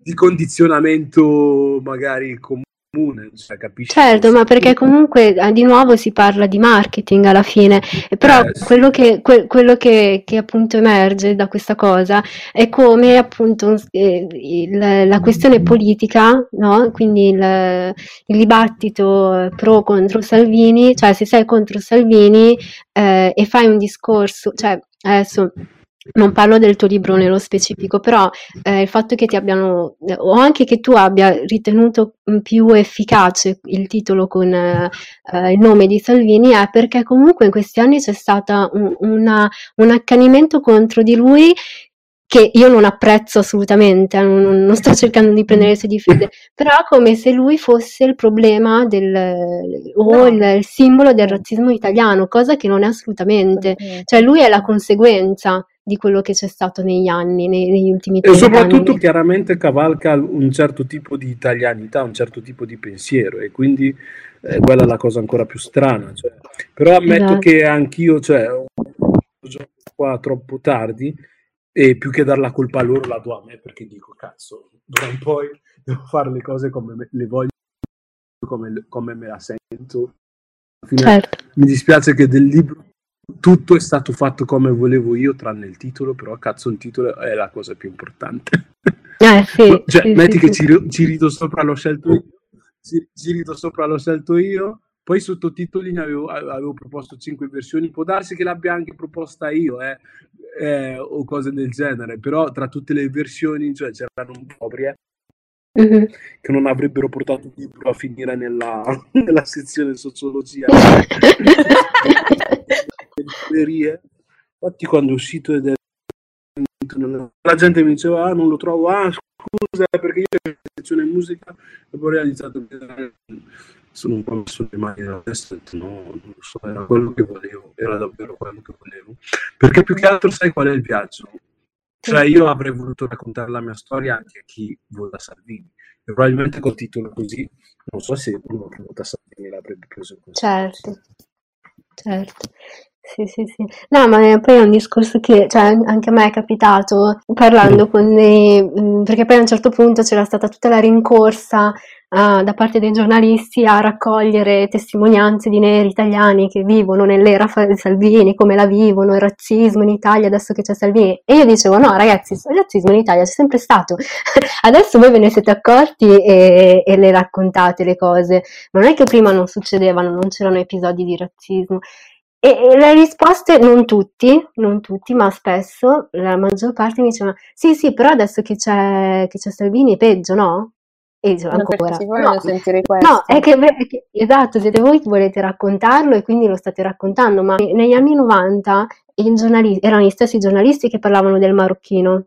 [0.02, 3.94] di condizionamento magari comuni comune, cioè, capisci?
[3.94, 7.82] Certo, ma perché comunque eh, di nuovo si parla di marketing alla fine,
[8.18, 8.64] però eh, sì.
[8.64, 14.28] quello, che, que- quello che, che, appunto emerge da questa cosa è come appunto eh,
[14.32, 16.90] il, la questione politica, no?
[16.92, 17.94] quindi il,
[18.26, 22.58] il dibattito pro contro Salvini, cioè se sei contro Salvini
[22.92, 25.54] eh, e fai un discorso, cioè adesso
[26.14, 28.30] non parlo del tuo libro nello specifico, però
[28.64, 33.88] eh, il fatto che ti abbiano, o anche che tu abbia ritenuto più efficace il
[33.88, 34.90] titolo con eh,
[35.32, 39.50] eh, il nome di Salvini è perché comunque in questi anni c'è stato un, una,
[39.76, 41.54] un accanimento contro di lui
[42.30, 46.76] che io non apprezzo assolutamente, non, non sto cercando di prendere le sue difese, però
[46.88, 49.16] come se lui fosse il problema del,
[49.96, 50.28] o no.
[50.28, 54.62] il, il, simbolo del razzismo italiano, cosa che non è assolutamente, cioè lui è la
[54.62, 59.00] conseguenza di quello che c'è stato negli anni, nei, negli ultimi E soprattutto anni.
[59.00, 63.96] chiaramente cavalca un certo tipo di italianità, un certo tipo di pensiero e quindi
[64.42, 66.14] eh, quella è la cosa ancora più strana.
[66.14, 66.34] Cioè.
[66.74, 67.40] Però ammetto Esatto.
[67.40, 68.66] che anch'io, cioè, ho
[69.96, 71.14] qua troppo tardi
[71.72, 74.72] e più che dar la colpa a loro la do a me perché dico cazzo,
[74.86, 75.48] d'ora in poi
[75.84, 77.50] devo fare le cose come me- le voglio,
[78.46, 80.14] come, come me la sento.
[80.82, 82.86] Alla fine Certo, mi dispiace che del libro
[83.40, 87.34] tutto è stato fatto come volevo io, tranne il titolo, però cazzo il titolo è
[87.34, 88.76] la cosa più importante.
[89.18, 92.24] eh sì, cioè, sì, metti sì, che ci, ci rido sopra, l'ho scelto io,
[92.82, 97.90] ci, ci rido sopra, l'ho scelto io, poi sottotitoli ne avevo, avevo proposto cinque versioni,
[97.90, 99.98] può darsi che l'abbia anche proposta io, eh,
[100.60, 104.96] eh, o cose del genere, però tra tutte le versioni, cioè, c'erano un po' eh,
[105.80, 106.08] Mhm.
[106.42, 110.66] che non avrebbero portato il libro a finire nella, nella sezione sociologia
[113.48, 114.02] librerie.
[114.60, 115.74] Infatti, quando è uscito ed è
[117.42, 118.88] la gente mi diceva: Ah, non lo trovo.
[118.88, 121.56] Ah, scusa, perché io in sezione musica
[121.90, 123.14] e poi ho realizzato che
[123.92, 127.14] sono un po' messo le mani nella testa ho No, non lo so, era quello
[127.14, 129.16] che volevo, era davvero quello che volevo.
[129.58, 131.30] Perché più che altro, sai qual è il viaggio?
[132.00, 135.70] Cioè, io avrei voluto raccontare la mia storia anche a chi vota Salvini.
[135.76, 137.48] E probabilmente col titolo così,
[137.92, 140.96] non so se uno che vota Salvini l'avrebbe preso considerazione.
[140.96, 141.02] Certo,
[141.94, 142.50] certo.
[143.12, 143.66] Sì, sì, sì.
[143.90, 148.14] No, ma poi è un discorso che, cioè, anche a me è capitato parlando con
[148.14, 151.74] dei, mh, perché poi a un certo punto c'era stata tutta la rincorsa
[152.10, 158.36] ah, da parte dei giornalisti a raccogliere testimonianze di neri italiani che vivono nell'era Salvini,
[158.36, 161.20] come la vivono, il razzismo in Italia adesso che c'è Salvini.
[161.26, 163.96] E io dicevo, no, ragazzi, il razzismo in Italia c'è sempre stato.
[164.62, 168.44] Adesso voi ve ne siete accorti e, e le raccontate le cose.
[168.72, 171.80] Non è che prima non succedevano, non c'erano episodi di razzismo.
[172.42, 177.76] E, le risposte, non tutti, non tutti, ma spesso, la maggior parte mi diceva, sì,
[177.76, 180.72] sì, però adesso che c'è, che c'è Salvini è peggio, no?
[181.22, 183.06] E dicevo ancora, no, sentire questo?
[183.06, 186.82] no, è che, è che- esatto, siete voi che volete raccontarlo e quindi lo state
[186.82, 192.24] raccontando, ma negli anni 90 i giornali- erano gli stessi giornalisti che parlavano del marocchino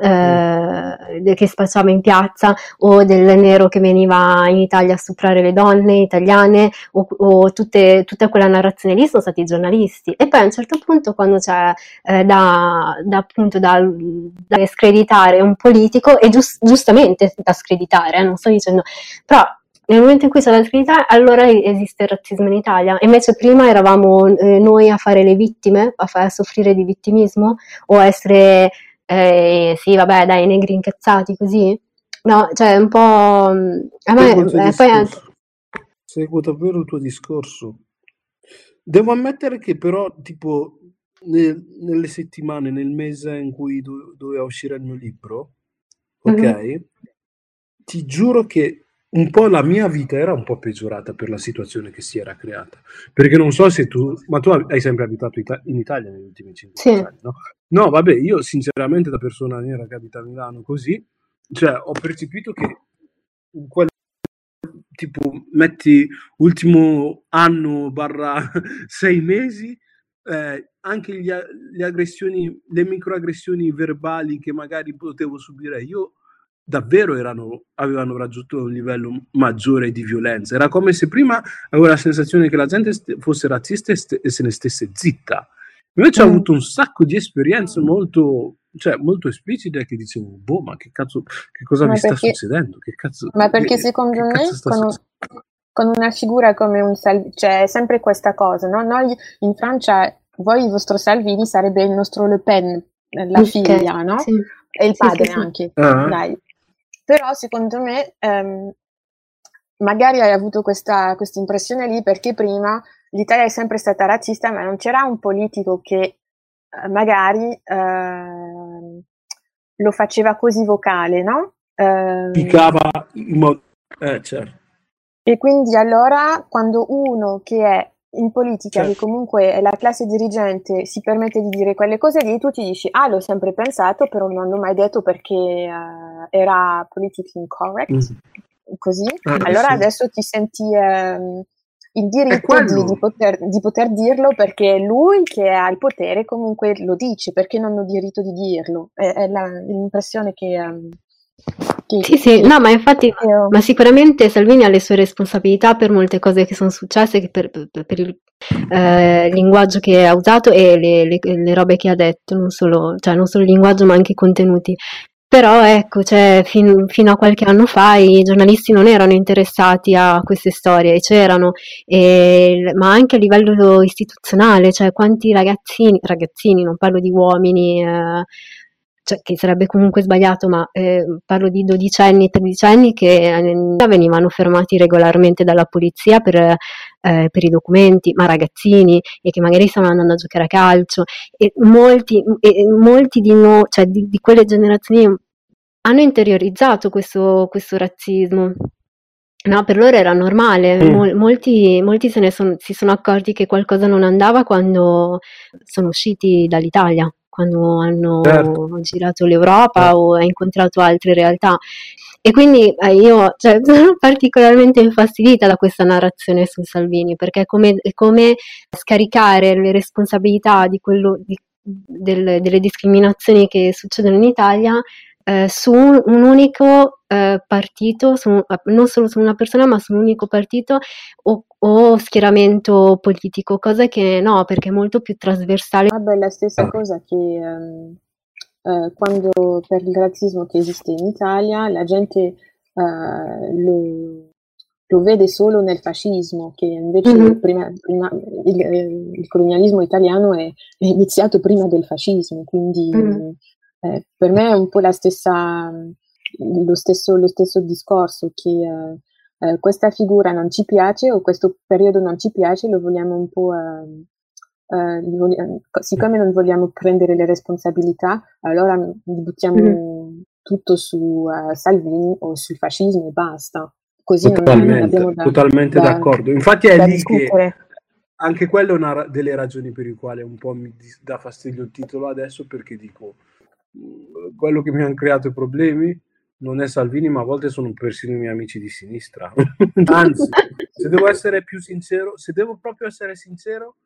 [0.00, 5.52] eh, che spacciava in piazza o del nero che veniva in Italia a stuprare le
[5.52, 10.12] donne italiane o, o tutte, tutta quella narrazione lì sono stati i giornalisti.
[10.12, 11.72] E poi a un certo punto quando c'è
[12.02, 18.22] eh, da, da appunto da, da screditare un politico e gius- giustamente da screditare eh,
[18.22, 18.82] non sto dicendo
[19.24, 19.44] però
[19.84, 22.96] nel momento in cui c'è la screditare allora esiste il razzismo in Italia.
[23.00, 27.98] Invece prima eravamo eh, noi a fare le vittime a, far soffrire di vittimismo o
[27.98, 28.70] a essere
[29.12, 31.78] eh, sì, vabbè, dai, negri incazzati così.
[32.24, 32.98] No, cioè un po'.
[32.98, 35.20] A me, eh, poi anche.
[36.04, 37.78] Seguo davvero il tuo discorso.
[38.82, 40.78] Devo ammettere che però, tipo,
[41.26, 45.52] nel- nelle settimane, nel mese in cui do- doveva uscire il mio libro,
[46.22, 46.40] ok?
[46.40, 46.84] Mhm.
[47.84, 51.90] Ti giuro che un po' la mia vita era un po' peggiorata per la situazione
[51.90, 52.80] che si era creata.
[53.12, 56.54] Perché non so se tu, ma tu hai sempre abitato ita- in Italia negli ultimi
[56.54, 56.88] 5 Sì.
[56.90, 57.34] anni, no?
[57.68, 61.04] No, vabbè, io sinceramente da persona nera che abita a Milano così,
[61.52, 62.78] cioè ho percepito che
[63.68, 63.88] quel
[64.94, 66.08] tipo metti
[66.38, 68.50] ultimo anno barra
[68.86, 69.78] sei mesi
[70.24, 76.12] eh, anche gli le aggressioni le microaggressioni verbali che magari potevo subire io
[76.64, 81.96] davvero erano, avevano raggiunto un livello maggiore di violenza era come se prima avevo la
[81.96, 85.48] sensazione che la gente st- fosse razzista e, st- e se ne stesse zitta
[85.94, 86.30] invece ho Mm.
[86.30, 91.22] avuto un sacco di esperienze molto cioè molto esplicite che dicevo boh ma che cazzo
[91.24, 94.44] che cosa Ma mi sta perché- succedendo che cazzo Ma perché che- secondo che me
[94.46, 94.88] sta con,
[95.72, 98.82] con una figura come un Salvini, cioè è sempre questa cosa, no?
[98.82, 102.82] Noi in Francia, voi il vostro Salvini sarebbe il nostro Le Pen,
[103.28, 104.18] la Ok, figlia, no?
[104.20, 104.32] sì.
[104.70, 105.38] E il padre sì, sì.
[105.38, 106.06] anche, Ah.
[106.08, 106.38] dai.
[107.04, 108.72] Però secondo me ehm,
[109.78, 114.76] magari hai avuto questa impressione lì perché prima l'Italia è sempre stata razzista, ma non
[114.76, 116.18] c'era un politico che
[116.68, 119.02] eh, magari ehm,
[119.76, 121.54] lo faceva così vocale, no?
[121.74, 123.62] Ehm, Picava in modo
[123.98, 124.60] eh certo
[125.24, 128.92] e quindi allora quando uno che è in politica, Certo.
[128.92, 132.62] che comunque è la classe dirigente, si permette di dire quelle cose lì, tu ti
[132.64, 135.70] dici, ah, l'ho sempre pensato, però non l'ho mai detto perché eh,
[136.30, 138.74] era politically incorrect, Mm.
[138.78, 139.06] così.
[139.22, 139.72] Ah, allora sì.
[139.72, 141.42] adesso ti senti ehm,
[141.94, 146.74] il diritto di, di poter, di poter dirlo perché lui che ha il potere comunque
[146.84, 148.90] lo dice, perché non ho diritto di dirlo?
[148.94, 150.88] È, è la- l'impressione che, ehm,
[152.00, 153.12] Sì, sì, no, ma infatti,
[153.50, 157.68] ma sicuramente Salvini ha le sue responsabilità per molte cose che sono successe, per, per,
[157.84, 158.16] per il
[158.70, 162.96] eh, linguaggio che ha usato e le, le, le, robe che ha detto, non solo,
[162.98, 164.74] cioè non solo il linguaggio ma anche i contenuti.
[165.28, 170.20] Però ecco, cioè, fin, fino a qualche anno fa i giornalisti non erano interessati a
[170.22, 171.52] queste storie, c'erano,
[171.86, 178.24] e, ma anche a livello istituzionale, cioè quanti ragazzini, ragazzini, non parlo di uomini, eh,
[179.04, 184.76] cioè, che sarebbe comunque sbagliato, ma eh, parlo di dodicenni, tredicenni che eh, venivano fermati
[184.76, 186.56] regolarmente dalla polizia per, eh,
[187.00, 191.02] per, i documenti, ma ragazzini e che magari stavano andando a giocare a calcio
[191.36, 195.12] e molti, e molti di noi, cioè di, di, quelle generazioni
[195.84, 198.52] hanno interiorizzato questo, questo razzismo.
[199.44, 200.94] No, per loro era normale, mm.
[200.94, 205.18] Mol, molti, molti se ne son, si sono accorti che qualcosa non andava quando
[205.64, 208.78] sono usciti dall'Italia quando hanno certo.
[208.82, 209.98] girato l'Europa certo.
[209.98, 211.56] o ha incontrato altre realtà.
[212.20, 217.46] E quindi eh, io cioè, sono particolarmente infastidita da questa narrazione su Salvini, perché è
[217.46, 218.34] come, è come
[218.70, 224.74] scaricare le responsabilità di quello, di, del, delle discriminazioni che succedono in Italia
[225.24, 229.92] eh, su un, un unico eh, partito, su, non solo su una persona, ma su
[229.92, 230.78] un unico partito
[231.24, 235.88] o, o, schieramento politico, cosa che no, perché è molto più trasversale.
[235.90, 237.96] Vabbè, la stessa cosa che um,
[238.62, 242.34] uh, quando per il razzismo che esiste in Italia la gente
[242.72, 244.30] uh, lo,
[244.86, 247.38] lo, vede solo nel fascismo, che invece mm-hmm.
[247.40, 248.10] prima, prima,
[248.44, 253.30] il, il, colonialismo italiano è, è, iniziato prima del fascismo, quindi mm-hmm.
[253.82, 255.70] Eh, per me è un po' la stessa
[256.38, 258.98] lo stesso, lo stesso discorso che eh,
[259.48, 263.28] eh, questa figura non ci piace o questo periodo non ci piace, lo vogliamo un
[263.28, 263.54] po'...
[263.54, 270.20] Eh, vogliamo, siccome non vogliamo prendere le responsabilità, allora buttiamo mm.
[270.40, 273.70] tutto su uh, Salvini o sul fascismo e basta.
[274.02, 276.30] Così totalmente, non, da, totalmente da, d'accordo.
[276.30, 277.28] Infatti è lì discutere.
[277.28, 277.54] che
[278.22, 281.70] anche quello è una delle ragioni per le quali un po' mi dà fastidio il
[281.70, 283.16] titolo adesso perché dico
[284.36, 285.98] quello che mi hanno creato problemi
[286.42, 289.32] non è Salvini, ma a volte sono persino i miei amici di sinistra.
[289.86, 290.28] Anzi,
[290.70, 293.76] se devo essere più sincero, se devo proprio essere sincero,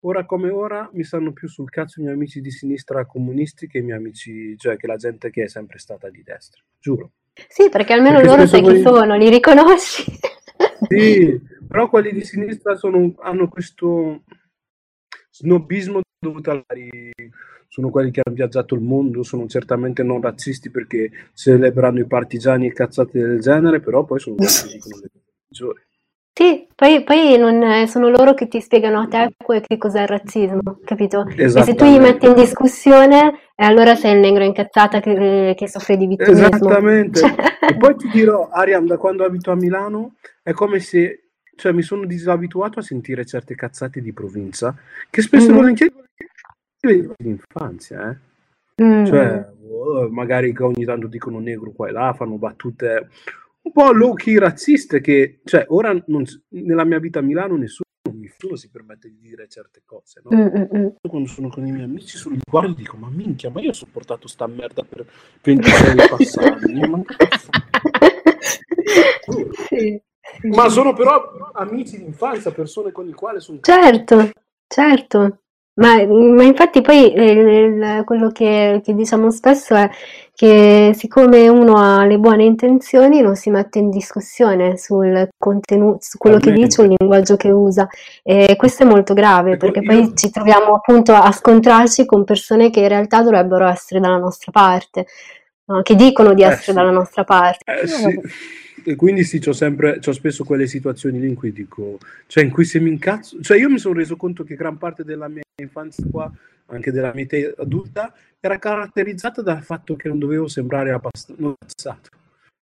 [0.00, 3.78] ora come ora mi stanno più sul cazzo i miei amici di sinistra comunisti che
[3.78, 7.12] i miei amici, cioè che la gente che è sempre stata di destra, giuro.
[7.48, 10.04] Sì, perché almeno perché loro sai chi sono, li riconosci.
[10.88, 14.22] Sì, però quelli di sinistra sono, hanno questo
[15.30, 17.10] snobismo dovuto ai
[17.76, 22.68] sono quelli che hanno viaggiato il mondo, sono certamente non razzisti perché celebrano i partigiani
[22.68, 25.80] e cazzate del genere, però poi sono quelli che dicono le cose peggiori.
[26.32, 30.80] Sì, poi, poi non, sono loro che ti spiegano a te che cos'è il razzismo,
[30.86, 31.26] capito?
[31.36, 35.98] E se tu gli metti in discussione, allora sei il negro incazzata che, che soffre
[35.98, 36.46] di vittimismo.
[36.46, 37.20] Esattamente.
[37.20, 37.34] Cioè...
[37.60, 41.82] E poi ti dirò, Ariam, da quando abito a Milano, è come se cioè, mi
[41.82, 44.74] sono disabituato a sentire certe cazzate di provincia,
[45.10, 45.56] che spesso mm-hmm.
[45.56, 45.92] volentieri
[47.16, 48.16] l'infanzia, eh?
[48.82, 49.04] Mm.
[49.06, 53.08] Cioè, oh, magari che ogni tanto dicono negro qua e là, fanno battute
[53.62, 57.88] un po' low key razziste che, cioè, ora non, nella mia vita a Milano nessuno,
[58.12, 60.36] nessuno si permette di dire certe cose, no?
[60.36, 60.94] Mm-mm.
[61.08, 64.28] Quando sono con i miei amici sul guardo dico, ma minchia, ma io ho sopportato
[64.28, 65.04] sta merda per
[65.42, 67.02] 26 anni passati, ma...
[69.68, 70.00] sì.
[70.42, 73.58] Ma sono però amici d'infanzia, persone con le quali sono...
[73.62, 74.30] Certo,
[74.68, 75.40] certo.
[75.78, 79.90] Ma, ma infatti poi eh, quello che, che diciamo spesso è
[80.34, 86.16] che siccome uno ha le buone intenzioni non si mette in discussione sul contenuto, su
[86.16, 87.86] quello che dice o il linguaggio che usa
[88.22, 92.80] e questo è molto grave perché poi ci troviamo appunto a scontrarci con persone che
[92.80, 95.06] in realtà dovrebbero essere dalla nostra parte,
[95.66, 95.82] no?
[95.82, 96.72] che dicono di eh essere sì.
[96.72, 97.64] dalla nostra parte.
[97.82, 98.20] Eh sì
[98.88, 101.98] e quindi sì, c'ho sempre, c'ho spesso quelle situazioni lì in cui dico,
[102.28, 105.02] cioè in cui se mi incazzo, cioè io mi sono reso conto che gran parte
[105.02, 106.30] della mia infanzia qua,
[106.66, 112.10] anche della mia età adulta, era caratterizzata dal fatto che non dovevo sembrare abbassato,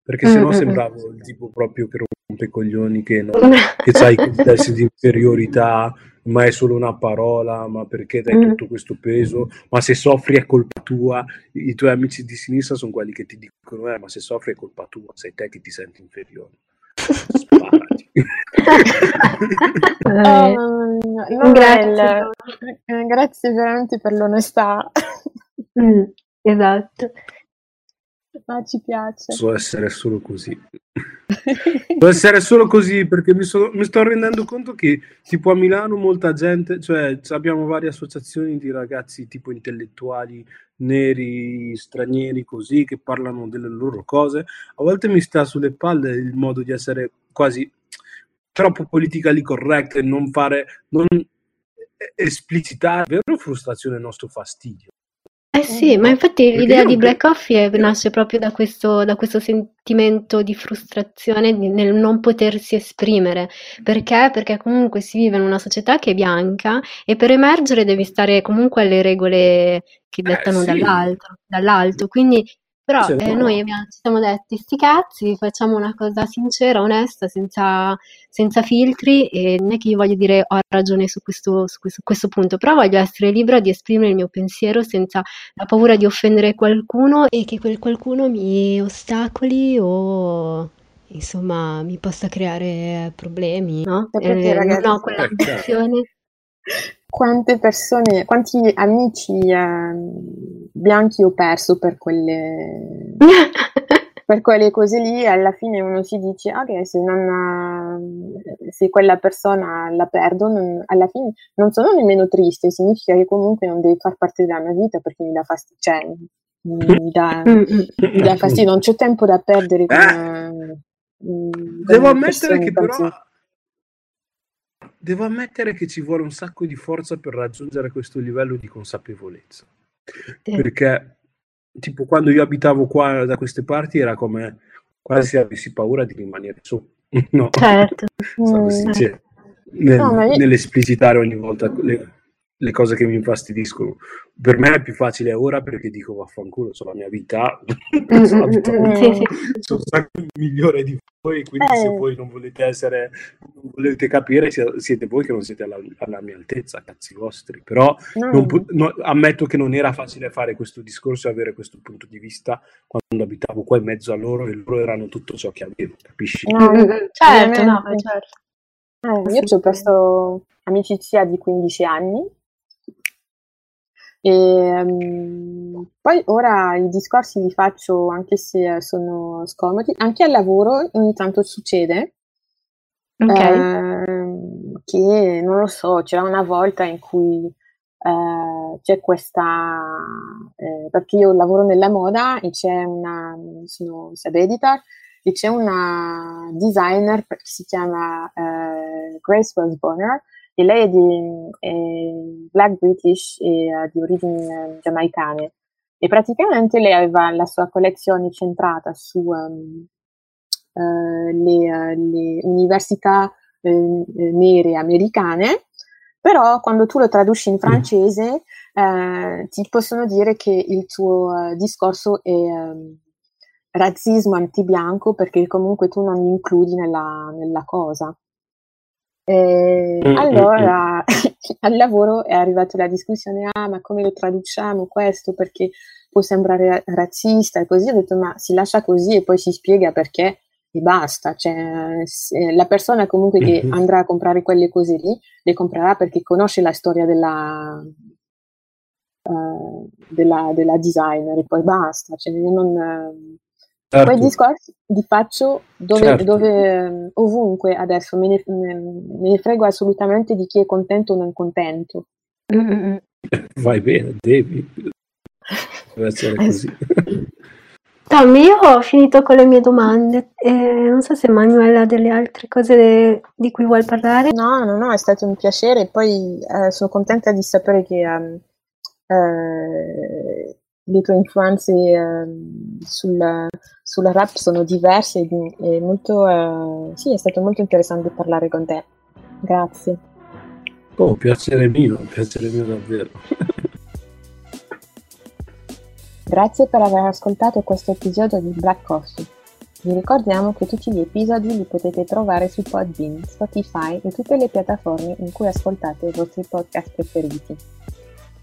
[0.01, 0.57] perché sennò mm-hmm.
[0.57, 3.33] sembravo il tipo proprio che rompe i coglioni, che, no,
[3.83, 8.49] che ha i complessi di inferiorità, ma è solo una parola, ma perché dai mm.
[8.49, 9.49] tutto questo peso?
[9.69, 11.23] Ma se soffri è colpa tua.
[11.53, 14.55] I tuoi amici di sinistra sono quelli che ti dicono, eh, ma se soffri è
[14.55, 16.53] colpa tua, sei te che ti senti inferiore.
[20.03, 22.29] Um, grazie.
[22.85, 24.91] Eh, grazie veramente per l'onestà.
[25.79, 26.03] Mm,
[26.41, 27.11] esatto.
[28.45, 29.31] Ma ci piace.
[29.31, 30.57] So essere solo così.
[31.97, 35.95] Può essere solo così perché mi, so, mi, sto rendendo conto che tipo a Milano
[35.95, 40.45] molta gente, cioè abbiamo varie associazioni di ragazzi tipo intellettuali
[40.77, 44.39] neri, stranieri così che parlano delle loro cose.
[44.39, 47.69] A volte mi sta sulle palle il modo di essere quasi
[48.51, 51.05] troppo politically correct e non fare, non
[52.15, 54.89] esplicitare vero frustrazione e nostro fastidio.
[55.51, 60.43] Eh sì, ma infatti l'idea di Black Coffee nasce proprio da questo, da questo sentimento
[60.43, 63.49] di frustrazione nel non potersi esprimere.
[63.81, 64.29] Perché?
[64.31, 68.43] Perché comunque si vive in una società che è bianca e per emergere devi stare
[68.43, 70.67] comunque alle regole che eh, dettano eh, sì.
[70.67, 72.07] dall'alto, dall'alto.
[72.07, 72.45] Quindi
[72.89, 77.95] però eh, noi abbiamo, ci siamo detti, sti cazzi, facciamo una cosa sincera, onesta, senza,
[78.27, 82.01] senza filtri e non è che io voglio dire ho ragione su questo, su questo,
[82.03, 85.21] questo punto, però voglio essere libera di esprimere il mio pensiero senza
[85.53, 90.67] la paura di offendere qualcuno e che quel qualcuno mi ostacoli o
[91.09, 94.09] insomma mi possa creare problemi, no?
[94.19, 96.01] Eh, ragazzi, non ho quell'ambizione.
[97.09, 99.93] Quante persone, quanti amici eh,
[100.71, 103.15] bianchi ho perso per quelle,
[104.25, 108.33] per quelle cose lì, alla fine uno si dice, ok, se, non,
[108.69, 113.65] se quella persona la perdo, non, alla fine non sono nemmeno triste, significa che comunque
[113.65, 116.05] non deve far parte della mia vita perché mi dà fastidio, cioè,
[116.61, 119.97] mi dà, mi dà fastidio, non c'è tempo da perdere con...
[119.97, 120.77] Eh,
[121.21, 123.09] Devo ammettere che però
[125.01, 129.65] devo ammettere che ci vuole un sacco di forza per raggiungere questo livello di consapevolezza.
[130.43, 130.55] Sì.
[130.55, 131.17] Perché,
[131.79, 134.57] tipo, quando io abitavo qua da queste parti era come
[135.01, 136.85] quasi se avessi paura di rimanere su.
[137.31, 138.07] no, certo.
[138.93, 139.19] Cioè,
[139.71, 140.37] nel, no, io...
[140.37, 142.13] nell'esplicitare ogni volta le,
[142.61, 143.97] le cose che mi infastidiscono.
[144.41, 147.59] Per me è più facile ora perché dico vaffanculo, sono la mia vita,
[148.25, 149.23] sono, mm, mm, mm, sì, sì.
[149.59, 151.77] sono sacco migliore di voi, quindi eh.
[151.77, 156.21] se voi non volete essere, non volete capire, siete voi che non siete alla, alla
[156.21, 157.61] mia altezza, cazzi vostri.
[157.63, 158.31] Però no.
[158.31, 162.19] Non, no, ammetto che non era facile fare questo discorso e avere questo punto di
[162.19, 165.95] vista quando abitavo qua in mezzo a loro e loro erano tutto ciò che avevo,
[166.01, 166.49] capisci?
[166.51, 166.71] No,
[167.11, 168.37] certo, no, certo.
[169.01, 172.37] Eh, io ho perso amicizia di 15 anni
[174.21, 180.89] e, um, poi ora i discorsi li faccio anche se sono scomodi, anche al lavoro
[180.91, 182.15] ogni tanto succede
[183.17, 184.03] okay.
[184.03, 189.81] eh, che non lo so, c'era una volta in cui eh, c'è questa,
[190.55, 194.81] eh, perché io lavoro nella moda e c'è una, sono sub editor
[195.21, 200.23] e c'è una designer che si chiama eh, Grace Wells Bonner
[200.59, 201.71] e lei è di è
[202.51, 205.53] black british e uh, di origini uh, giamaicane
[205.97, 209.85] e praticamente lei aveva la sua collezione centrata su um,
[210.73, 215.65] le, le, università nere americane,
[216.21, 217.57] però quando tu lo traduci in mm.
[217.57, 218.43] francese
[219.49, 222.97] ti possono dire che il tuo discorso è um,
[223.71, 228.15] razzismo antibianco perché comunque tu non li includi nella, nella cosa.
[229.29, 231.03] E mm, mm, allora mm.
[231.61, 235.69] al lavoro è arrivata la discussione, ah ma come lo traduciamo questo perché
[236.09, 239.91] può sembrare razzista e così, ho detto ma si lascia così e poi si spiega
[239.91, 240.39] perché
[240.71, 241.53] e basta, cioè,
[242.55, 243.71] la persona comunque che mm-hmm.
[243.71, 247.83] andrà a comprare quelle cose lì le comprerà perché conosce la storia della,
[249.29, 253.37] uh, della, della designer e poi basta, cioè, non,
[253.91, 254.11] Certo.
[254.11, 256.23] Quei discorsi li faccio dove, certo.
[256.23, 261.33] dove, ovunque adesso, me ne, me ne, frego assolutamente di chi è contento o non
[261.33, 262.05] contento.
[263.55, 264.63] Vai bene, devi.
[265.95, 266.71] Deve essere così.
[268.07, 270.33] Tommy, io ho finito con le mie domande.
[270.35, 274.29] Eh, non so se Manuela ha delle altre cose di cui vuoi parlare.
[274.31, 275.87] No, no, no, è stato un piacere.
[275.87, 278.39] Poi eh, sono contenta di sapere che um,
[279.07, 280.58] eh,
[280.89, 283.47] le tue influenze uh, sul,
[283.83, 288.83] sulla rap sono diverse e molto, uh, sì, è stato molto interessante parlare con te.
[289.41, 289.97] Grazie.
[290.95, 293.09] Oh, piacere mio, piacere mio davvero.
[296.25, 299.25] Grazie per aver ascoltato questo episodio di Black Coffee.
[299.81, 304.49] Vi ricordiamo che tutti gli episodi li potete trovare su Podbean, Spotify e tutte le
[304.49, 307.55] piattaforme in cui ascoltate i vostri podcast preferiti.